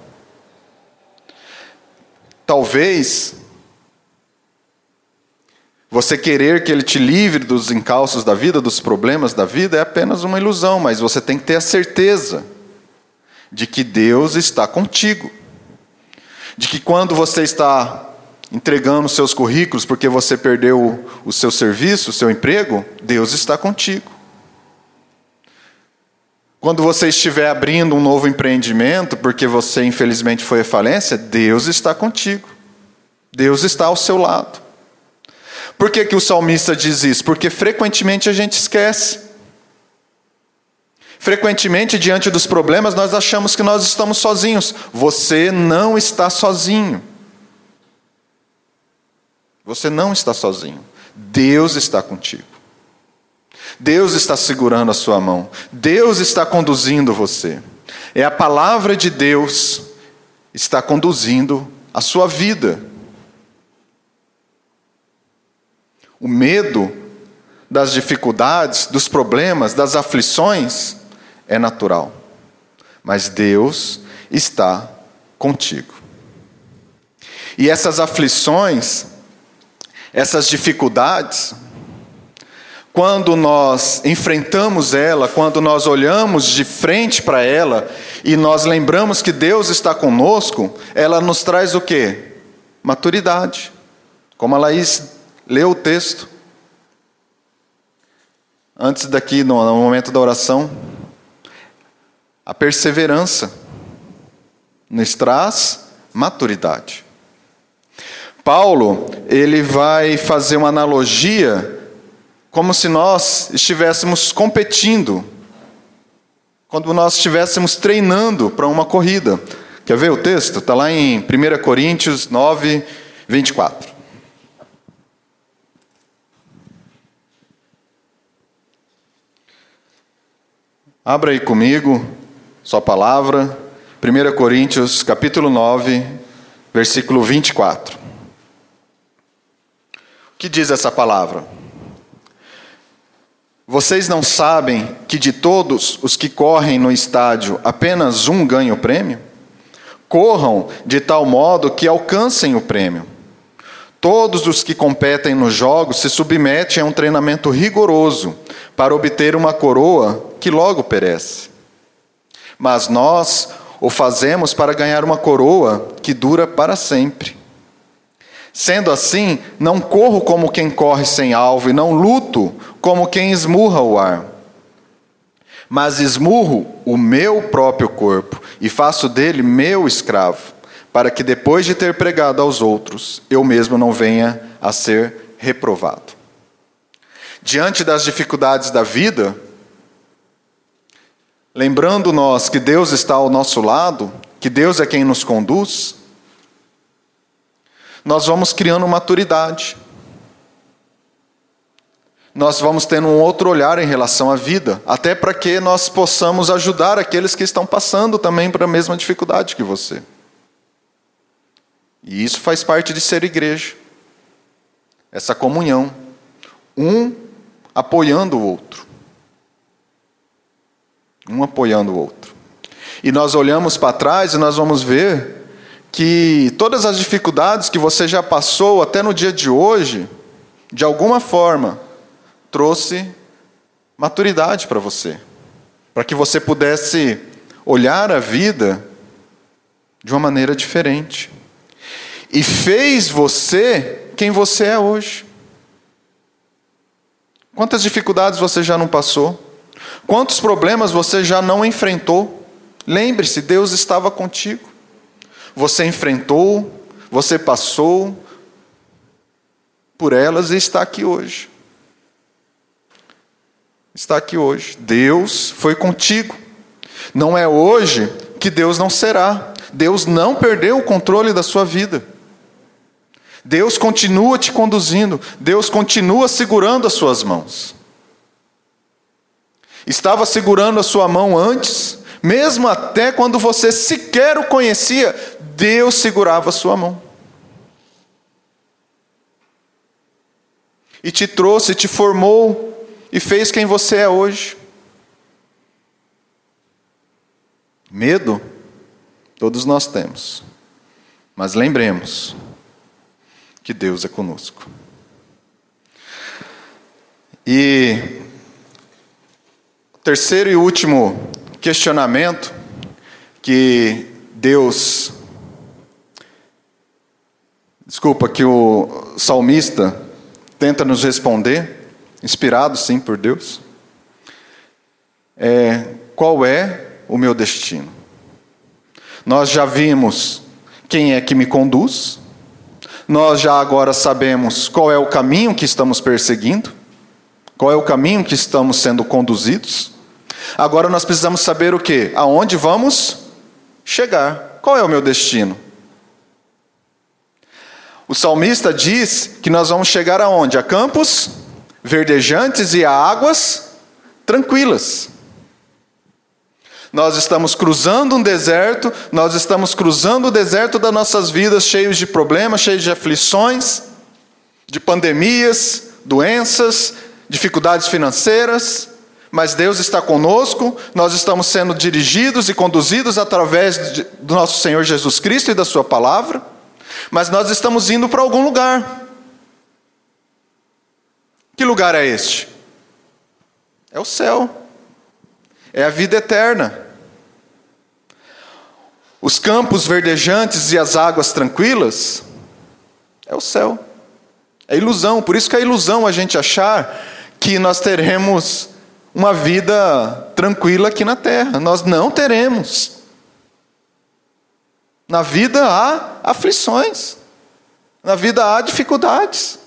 [2.46, 3.34] Talvez
[5.90, 9.80] você querer que Ele te livre dos encalços da vida, dos problemas da vida, é
[9.80, 12.55] apenas uma ilusão, mas você tem que ter a certeza
[13.50, 15.30] de que Deus está contigo.
[16.56, 18.10] De que quando você está
[18.50, 24.10] entregando seus currículos porque você perdeu o seu serviço, o seu emprego, Deus está contigo.
[26.60, 31.94] Quando você estiver abrindo um novo empreendimento, porque você infelizmente foi à falência, Deus está
[31.94, 32.48] contigo.
[33.30, 34.60] Deus está ao seu lado.
[35.76, 37.22] Por que, que o salmista diz isso?
[37.22, 39.25] Porque frequentemente a gente esquece.
[41.18, 44.74] Frequentemente, diante dos problemas, nós achamos que nós estamos sozinhos.
[44.92, 47.02] Você não está sozinho.
[49.64, 50.84] Você não está sozinho.
[51.14, 52.44] Deus está contigo.
[53.80, 55.50] Deus está segurando a sua mão.
[55.72, 57.60] Deus está conduzindo você.
[58.14, 59.82] É a palavra de Deus
[60.54, 62.80] está conduzindo a sua vida.
[66.20, 66.90] O medo
[67.70, 70.96] das dificuldades, dos problemas, das aflições
[71.48, 72.12] é natural.
[73.02, 74.90] Mas Deus está
[75.38, 75.94] contigo.
[77.58, 79.06] E essas aflições,
[80.12, 81.54] essas dificuldades,
[82.92, 87.88] quando nós enfrentamos ela, quando nós olhamos de frente para ela
[88.24, 92.32] e nós lembramos que Deus está conosco, ela nos traz o que?
[92.82, 93.70] Maturidade.
[94.38, 95.12] Como a Laís
[95.46, 96.26] leu o texto.
[98.78, 100.70] Antes daqui, no momento da oração,
[102.46, 103.52] a perseverança
[104.88, 107.04] nos traz maturidade.
[108.44, 111.72] Paulo, ele vai fazer uma analogia
[112.48, 115.24] como se nós estivéssemos competindo,
[116.68, 119.40] quando nós estivéssemos treinando para uma corrida.
[119.84, 120.60] Quer ver o texto?
[120.60, 122.84] Está lá em 1 Coríntios 9,
[123.26, 123.92] 24.
[131.04, 132.04] Abra aí comigo,
[132.66, 133.56] sua palavra,
[134.02, 136.04] 1 Coríntios capítulo 9,
[136.74, 137.96] versículo 24.
[137.96, 138.00] O
[140.36, 141.44] que diz essa palavra?
[143.68, 148.78] Vocês não sabem que de todos os que correm no estádio, apenas um ganha o
[148.78, 149.20] prêmio?
[150.08, 153.06] Corram de tal modo que alcancem o prêmio.
[154.00, 158.34] Todos os que competem nos jogos se submetem a um treinamento rigoroso
[158.74, 161.54] para obter uma coroa que logo perece.
[162.58, 163.50] Mas nós
[163.80, 167.36] o fazemos para ganhar uma coroa que dura para sempre.
[168.52, 173.82] Sendo assim, não corro como quem corre sem alvo, e não luto como quem esmurra
[173.82, 174.24] o ar.
[175.68, 180.54] Mas esmurro o meu próprio corpo e faço dele meu escravo,
[180.92, 186.14] para que depois de ter pregado aos outros, eu mesmo não venha a ser reprovado.
[187.42, 189.36] Diante das dificuldades da vida,
[191.56, 195.96] lembrando nós que Deus está ao nosso lado, que Deus é quem nos conduz,
[198.04, 199.74] nós vamos criando maturidade.
[202.34, 206.50] Nós vamos tendo um outro olhar em relação à vida, até para que nós possamos
[206.50, 210.02] ajudar aqueles que estão passando também para a mesma dificuldade que você.
[212.04, 213.74] E isso faz parte de ser igreja.
[215.10, 215.90] Essa comunhão.
[216.76, 217.14] Um
[217.74, 218.85] apoiando o outro.
[221.28, 222.34] Um apoiando o outro.
[223.02, 225.44] E nós olhamos para trás e nós vamos ver
[225.92, 230.08] que todas as dificuldades que você já passou até no dia de hoje,
[230.72, 231.80] de alguma forma,
[232.50, 233.08] trouxe
[233.96, 235.18] maturidade para você,
[235.94, 237.18] para que você pudesse
[237.64, 238.84] olhar a vida
[240.04, 241.30] de uma maneira diferente.
[242.30, 245.24] E fez você quem você é hoje.
[247.54, 249.45] Quantas dificuldades você já não passou?
[250.06, 252.46] Quantos problemas você já não enfrentou?
[252.86, 254.68] Lembre-se, Deus estava contigo.
[255.54, 258.16] Você enfrentou, você passou
[259.98, 261.48] por elas e está aqui hoje.
[263.94, 264.76] Está aqui hoje.
[264.78, 266.36] Deus foi contigo.
[267.14, 269.54] Não é hoje que Deus não será.
[269.72, 272.04] Deus não perdeu o controle da sua vida.
[273.44, 277.76] Deus continua te conduzindo, Deus continua segurando as suas mãos.
[279.86, 285.14] Estava segurando a sua mão antes, mesmo até quando você sequer o conhecia,
[285.54, 287.00] Deus segurava a sua mão.
[291.04, 294.56] E te trouxe, te formou e fez quem você é hoje.
[297.88, 298.42] Medo,
[299.38, 300.42] todos nós temos.
[301.36, 302.34] Mas lembremos
[303.62, 304.68] que Deus é conosco.
[307.46, 308.25] E
[310.06, 311.20] terceiro e último
[311.60, 312.54] questionamento
[313.42, 315.10] que Deus
[317.84, 320.00] desculpa que o salmista
[320.60, 321.88] tenta nos responder,
[322.22, 323.60] inspirado sim por Deus,
[325.36, 327.88] é qual é o meu destino.
[329.26, 330.40] Nós já vimos
[330.88, 332.20] quem é que me conduz,
[333.08, 336.72] nós já agora sabemos qual é o caminho que estamos perseguindo,
[337.58, 339.95] qual é o caminho que estamos sendo conduzidos.
[340.56, 342.12] Agora nós precisamos saber o que?
[342.14, 343.18] Aonde vamos
[343.84, 344.58] chegar?
[344.62, 345.56] Qual é o meu destino?
[348.08, 350.58] O salmista diz que nós vamos chegar aonde?
[350.58, 351.30] A campos
[351.82, 353.76] verdejantes e a águas
[354.24, 355.08] tranquilas.
[356.92, 362.06] Nós estamos cruzando um deserto, nós estamos cruzando o deserto das nossas vidas, cheios de
[362.06, 363.82] problemas, cheios de aflições,
[364.66, 366.94] de pandemias, doenças,
[367.28, 368.88] dificuldades financeiras,
[369.30, 374.84] mas Deus está conosco, nós estamos sendo dirigidos e conduzidos através de, do nosso Senhor
[374.84, 376.42] Jesus Cristo e da Sua palavra,
[377.10, 379.04] mas nós estamos indo para algum lugar.
[381.56, 382.48] Que lugar é este?
[383.90, 384.50] É o céu,
[385.72, 386.86] é a vida eterna.
[389.20, 392.22] Os campos verdejantes e as águas tranquilas
[393.26, 393.78] é o céu.
[394.68, 397.02] É ilusão, por isso que é ilusão a gente achar
[397.40, 398.70] que nós teremos
[399.16, 401.58] uma vida tranquila aqui na terra.
[401.58, 402.98] Nós não teremos.
[405.08, 407.16] Na vida há aflições.
[408.04, 409.58] Na vida há dificuldades.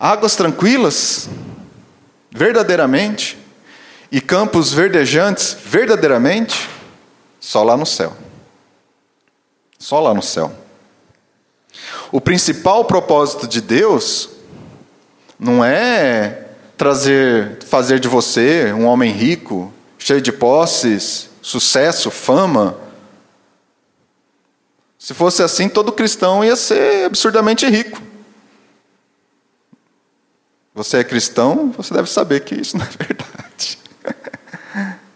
[0.00, 1.28] Águas tranquilas,
[2.30, 3.36] verdadeiramente,
[4.10, 6.66] e campos verdejantes, verdadeiramente,
[7.38, 8.16] só lá no céu.
[9.78, 10.50] Só lá no céu.
[12.10, 14.37] O principal propósito de Deus
[15.38, 22.76] não é trazer, fazer de você um homem rico, cheio de posses, sucesso, fama.
[24.98, 28.02] Se fosse assim, todo cristão ia ser absurdamente rico.
[30.74, 33.78] Você é cristão, você deve saber que isso não é verdade.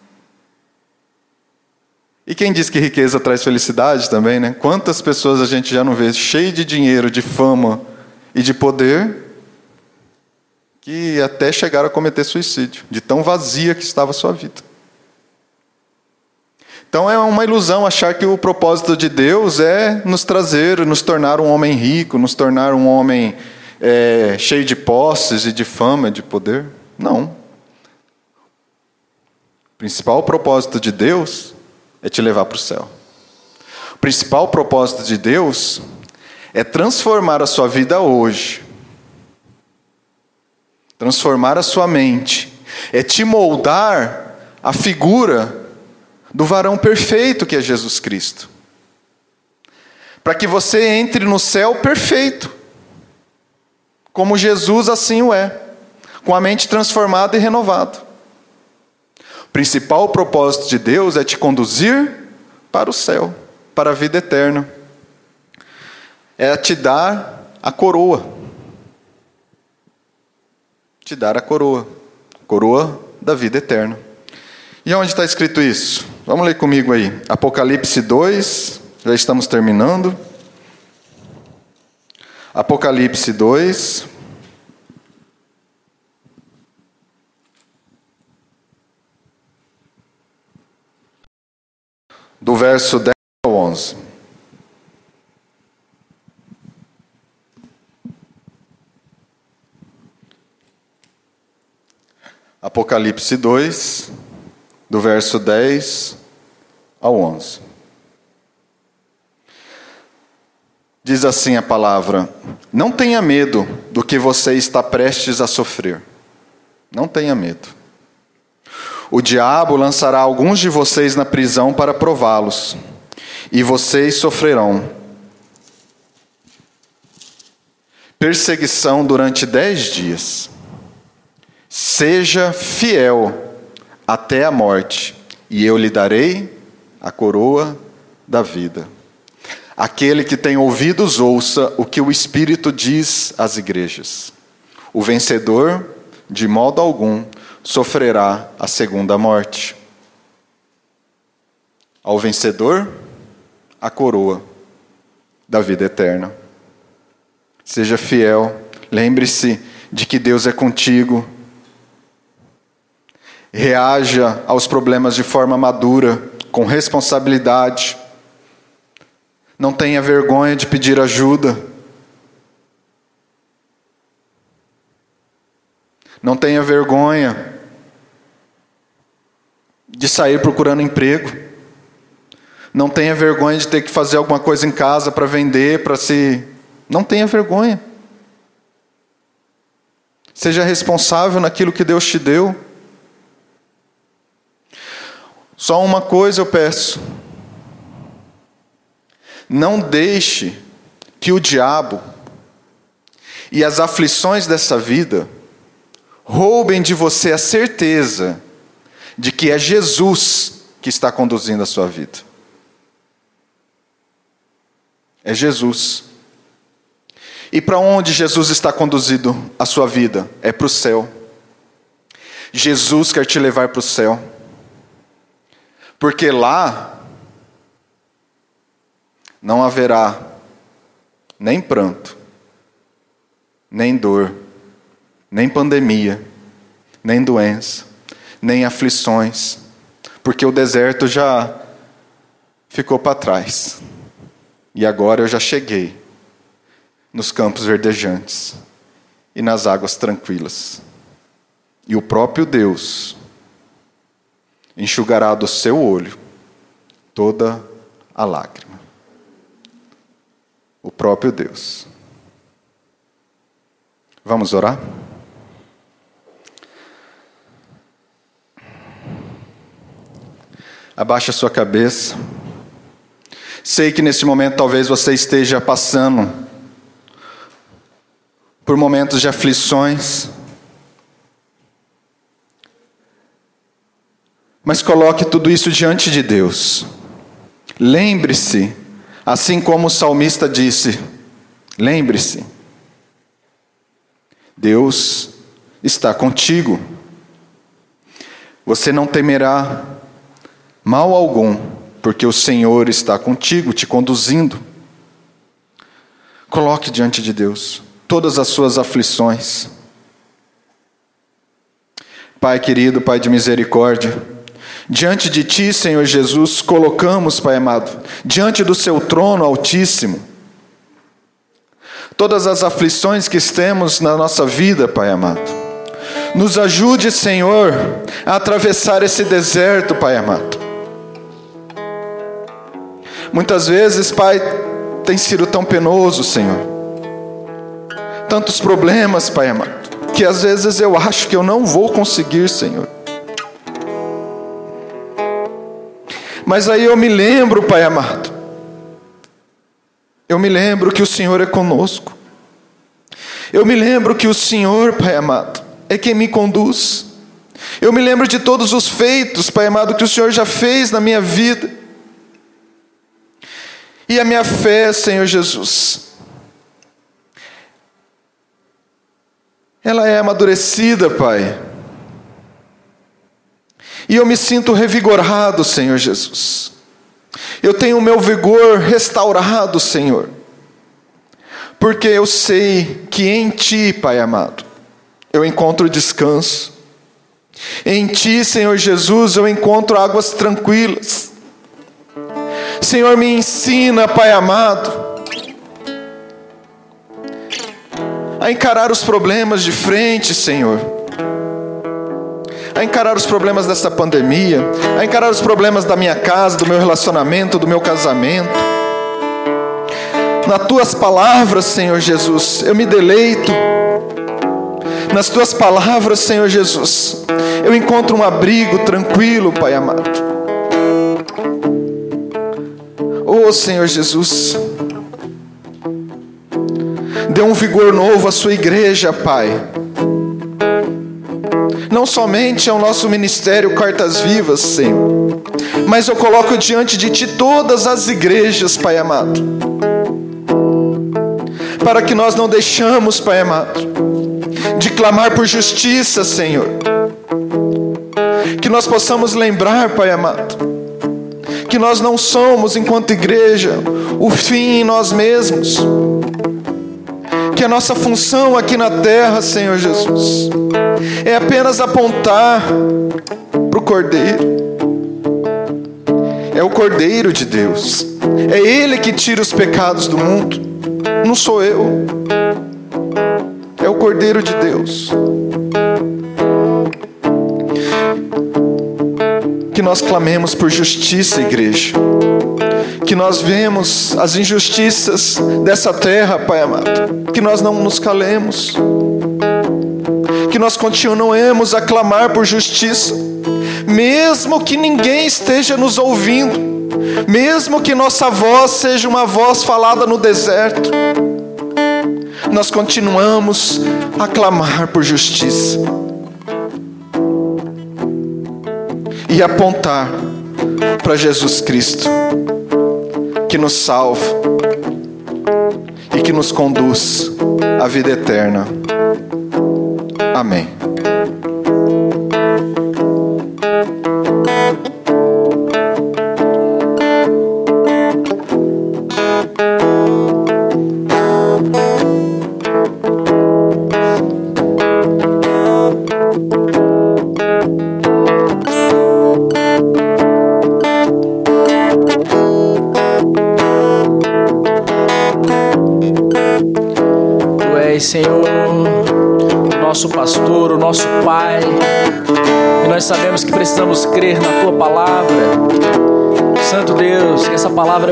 [2.25, 4.55] E quem diz que riqueza traz felicidade também, né?
[4.59, 7.83] Quantas pessoas a gente já não vê cheio de dinheiro, de fama
[8.33, 9.22] e de poder,
[10.83, 14.63] que até chegaram a cometer suicídio, de tão vazia que estava a sua vida.
[16.87, 21.41] Então é uma ilusão achar que o propósito de Deus é nos trazer, nos tornar
[21.41, 23.35] um homem rico, nos tornar um homem
[23.81, 26.67] é, cheio de posses e de fama, de poder.
[26.99, 27.41] Não
[29.83, 31.57] principal propósito de Deus
[32.01, 32.89] é te levar para o céu.
[33.93, 35.83] O principal propósito de Deus
[36.55, 38.63] é transformar a sua vida hoje,
[41.03, 42.53] transformar a sua mente,
[42.93, 45.67] é te moldar a figura
[46.33, 48.49] do varão perfeito que é Jesus Cristo.
[50.23, 52.51] Para que você entre no céu perfeito,
[54.13, 55.61] como Jesus assim o é,
[56.25, 58.13] com a mente transformada e renovada
[59.53, 62.11] principal propósito de Deus é te conduzir
[62.71, 63.35] para o céu,
[63.75, 64.67] para a vida eterna.
[66.39, 68.25] É te dar a coroa.
[71.05, 71.87] Te dar a coroa.
[72.47, 73.99] Coroa da vida eterna.
[74.85, 76.07] E onde está escrito isso?
[76.27, 77.13] Vamos ler comigo aí.
[77.29, 80.17] Apocalipse 2, já estamos terminando.
[82.55, 84.07] Apocalipse 2.
[92.41, 93.15] Do verso 10
[93.47, 94.12] ao 11.
[102.63, 104.13] Apocalipse 2,
[104.89, 106.17] do verso 10
[107.01, 107.59] ao 11.
[111.03, 112.33] Diz assim a palavra:
[112.73, 116.01] Não tenha medo do que você está prestes a sofrer.
[116.95, 117.69] Não tenha medo.
[119.11, 122.77] O diabo lançará alguns de vocês na prisão para prová-los,
[123.51, 124.89] e vocês sofrerão
[128.21, 130.52] perseguição durante dez dias.
[131.75, 133.57] Seja fiel
[134.07, 135.17] até a morte,
[135.49, 136.55] e eu lhe darei
[137.01, 137.79] a coroa
[138.29, 138.87] da vida.
[139.75, 144.35] Aquele que tem ouvidos, ouça o que o Espírito diz às igrejas.
[144.93, 145.89] O vencedor,
[146.29, 147.25] de modo algum,
[147.63, 149.75] sofrerá a segunda morte.
[152.05, 152.87] Ao vencedor,
[153.81, 154.43] a coroa
[155.49, 156.35] da vida eterna.
[157.65, 158.61] Seja fiel,
[158.91, 159.59] lembre-se
[159.91, 161.27] de que Deus é contigo,
[163.53, 167.97] reaja aos problemas de forma madura, com responsabilidade.
[169.59, 171.57] Não tenha vergonha de pedir ajuda.
[176.23, 177.61] Não tenha vergonha
[179.89, 181.31] de sair procurando emprego.
[182.73, 186.43] Não tenha vergonha de ter que fazer alguma coisa em casa para vender, para se.
[186.89, 187.81] Não tenha vergonha.
[190.33, 192.57] Seja responsável naquilo que Deus te deu.
[195.63, 197.01] Só uma coisa eu peço:
[199.49, 200.59] não deixe
[201.21, 202.03] que o diabo
[203.53, 205.29] e as aflições dessa vida
[206.25, 208.43] roubem de você a certeza
[209.17, 212.19] de que é Jesus que está conduzindo a sua vida.
[215.23, 216.07] É Jesus.
[217.53, 220.29] E para onde Jesus está conduzindo a sua vida?
[220.43, 221.09] É para o céu.
[222.53, 224.21] Jesus quer te levar para o céu.
[226.03, 227.01] Porque lá
[229.41, 230.21] não haverá
[231.39, 232.17] nem pranto,
[233.71, 234.35] nem dor,
[235.31, 236.21] nem pandemia,
[237.05, 237.85] nem doença,
[238.43, 239.61] nem aflições,
[240.25, 241.57] porque o deserto já
[242.69, 243.81] ficou para trás.
[244.75, 245.97] E agora eu já cheguei
[247.13, 248.57] nos campos verdejantes
[249.37, 250.83] e nas águas tranquilas.
[251.87, 253.17] E o próprio Deus
[254.77, 256.19] enxugará do seu olho
[257.15, 257.63] toda
[258.15, 258.81] a lágrima.
[260.83, 261.87] O próprio Deus.
[264.25, 264.79] Vamos orar?
[270.97, 272.17] Abaixe a sua cabeça.
[273.65, 276.31] Sei que nesse momento talvez você esteja passando
[278.65, 280.29] por momentos de aflições,
[284.65, 286.87] Mas coloque tudo isso diante de Deus.
[287.81, 288.75] Lembre-se,
[289.27, 290.99] assim como o salmista disse,
[291.79, 292.45] lembre-se,
[294.57, 295.31] Deus
[295.83, 296.81] está contigo.
[298.65, 299.85] Você não temerá
[300.85, 301.57] mal algum,
[302.01, 304.61] porque o Senhor está contigo, te conduzindo.
[306.49, 309.71] Coloque diante de Deus todas as suas aflições.
[312.39, 314.23] Pai querido, Pai de misericórdia,
[314.95, 317.91] Diante de Ti, Senhor Jesus, colocamos, Pai amado,
[318.23, 320.21] diante do Seu trono altíssimo,
[322.15, 325.41] todas as aflições que temos na nossa vida, Pai amado.
[326.35, 327.73] Nos ajude, Senhor,
[328.27, 330.59] a atravessar esse deserto, Pai amado.
[333.33, 334.43] Muitas vezes, Pai,
[335.07, 336.67] tem sido tão penoso, Senhor.
[338.29, 339.73] Tantos problemas, Pai amado,
[340.13, 342.87] que às vezes eu acho que eu não vou conseguir, Senhor.
[346.45, 348.33] Mas aí eu me lembro, Pai amado,
[350.29, 352.17] eu me lembro que o Senhor é conosco.
[353.53, 357.07] Eu me lembro que o Senhor, Pai amado, é quem me conduz.
[357.81, 361.01] Eu me lembro de todos os feitos, Pai amado, que o Senhor já fez na
[361.01, 361.71] minha vida.
[364.09, 366.13] E a minha fé, Senhor Jesus,
[369.85, 371.72] ela é amadurecida, Pai
[374.09, 376.73] e eu me sinto revigorado, Senhor Jesus.
[377.63, 380.29] Eu tenho o meu vigor restaurado, Senhor.
[381.79, 384.65] porque eu sei que em Ti, Pai amado,
[385.33, 386.73] eu encontro descanso.
[387.85, 391.33] Em Ti, Senhor Jesus, eu encontro águas tranquilas.
[392.81, 394.93] Senhor, me ensina, Pai amado,
[398.41, 401.02] a encarar os problemas de frente, Senhor.
[402.75, 404.61] A encarar os problemas dessa pandemia,
[404.99, 408.51] a encarar os problemas da minha casa, do meu relacionamento, do meu casamento.
[410.47, 413.53] Nas tuas palavras, Senhor Jesus, eu me deleito.
[415.13, 417.25] Nas tuas palavras, Senhor Jesus,
[417.65, 420.11] eu encontro um abrigo tranquilo, Pai amado.
[423.27, 424.57] Oh, Senhor Jesus,
[427.33, 429.72] Dê um vigor novo à sua igreja, Pai.
[431.93, 435.43] Não somente ao nosso ministério Cartas Vivas, Senhor,
[435.87, 439.39] mas eu coloco diante de Ti todas as igrejas, Pai amado.
[441.85, 443.79] Para que nós não deixamos, Pai amado,
[444.79, 446.67] de clamar por justiça, Senhor.
[448.63, 450.57] Que nós possamos lembrar, Pai amado,
[451.69, 453.75] que nós não somos, enquanto igreja,
[454.19, 455.77] o fim em nós mesmos
[457.55, 460.51] que a nossa função aqui na terra, Senhor Jesus,
[461.25, 462.63] é apenas apontar
[463.71, 464.63] para o Cordeiro.
[466.55, 468.07] É o Cordeiro de Deus.
[468.51, 470.61] É Ele que tira os pecados do mundo.
[471.27, 472.07] Não sou eu.
[473.83, 475.11] É o Cordeiro de Deus.
[479.75, 481.93] Que nós clamemos por justiça, igreja
[483.13, 488.75] que nós vemos as injustiças dessa terra, Pai amado, que nós não nos calemos,
[490.53, 493.15] que nós continuemos a clamar por justiça,
[493.89, 496.61] mesmo que ninguém esteja nos ouvindo,
[497.27, 500.91] mesmo que nossa voz seja uma voz falada no deserto,
[502.53, 503.81] nós continuamos
[504.21, 505.79] a clamar por justiça
[509.31, 510.11] e apontar
[511.03, 512.11] para Jesus Cristo
[513.49, 514.21] que nos salva
[516.15, 517.33] e que nos conduz
[517.83, 518.82] à vida eterna.
[520.43, 520.82] Amém.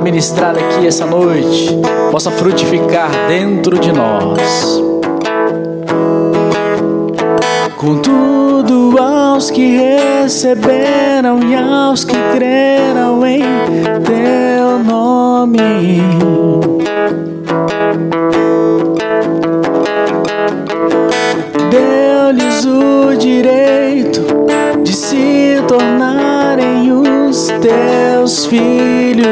[0.01, 1.69] Palavra ministrada aqui essa noite
[2.11, 4.83] possa frutificar dentro de nós.
[7.77, 13.43] Contudo, aos que receberam e aos que creram em
[14.05, 15.59] teu nome
[21.71, 23.00] deu-lhes o
[27.61, 29.31] teus filhos.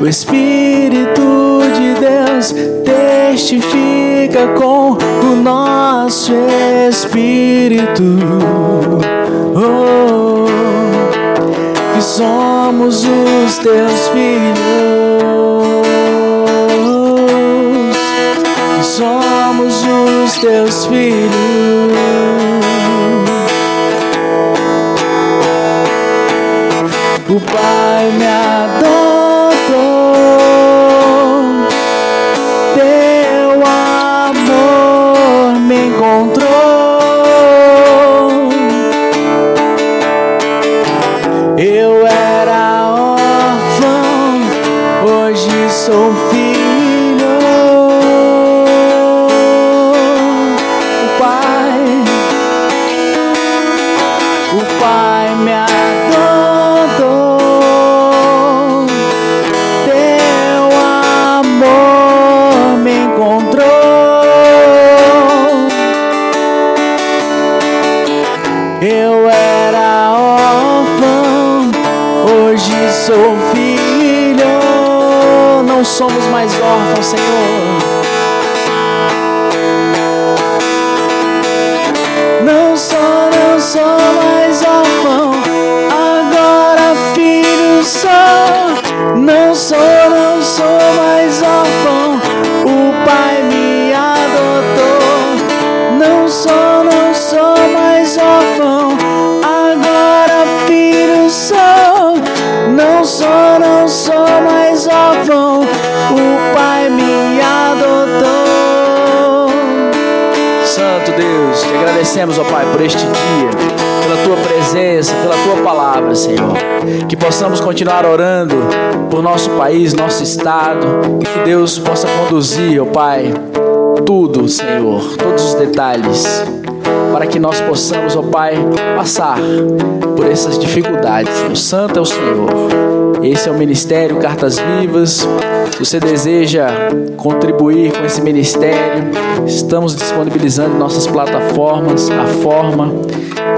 [0.00, 6.32] O Espírito de Deus testifica com o nosso
[6.88, 8.02] espírito.
[9.56, 10.46] Oh,
[11.94, 15.03] que somos os teus filhos.
[20.04, 21.32] Os teus filhos.
[27.28, 28.84] O Pai me adotou,
[32.74, 33.62] teu
[34.34, 36.44] amor me encontrou.
[41.58, 44.04] Eu era órfão,
[45.04, 46.53] hoje sou filho.
[112.14, 113.50] Agradecemos, ó Pai, por este dia,
[114.02, 116.54] pela tua presença, pela tua palavra, Senhor.
[117.08, 118.54] Que possamos continuar orando
[119.10, 120.86] por nosso país, nosso estado,
[121.20, 123.32] e que Deus possa conduzir, ó Pai,
[124.06, 126.44] tudo, Senhor, todos os detalhes
[127.12, 128.56] para que nós possamos, ó Pai,
[128.96, 129.38] passar
[130.16, 131.32] por essas dificuldades.
[131.50, 133.03] O Santo é o Senhor.
[133.24, 135.26] Esse é o Ministério Cartas Vivas.
[135.78, 136.68] Você deseja
[137.16, 139.04] contribuir com esse ministério?
[139.46, 142.92] Estamos disponibilizando nossas plataformas, a forma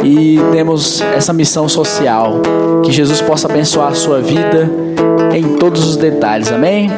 [0.05, 2.41] e temos essa missão social.
[2.85, 4.71] Que Jesus possa abençoar a sua vida
[5.35, 6.53] em todos os detalhes.
[6.53, 6.89] Amém?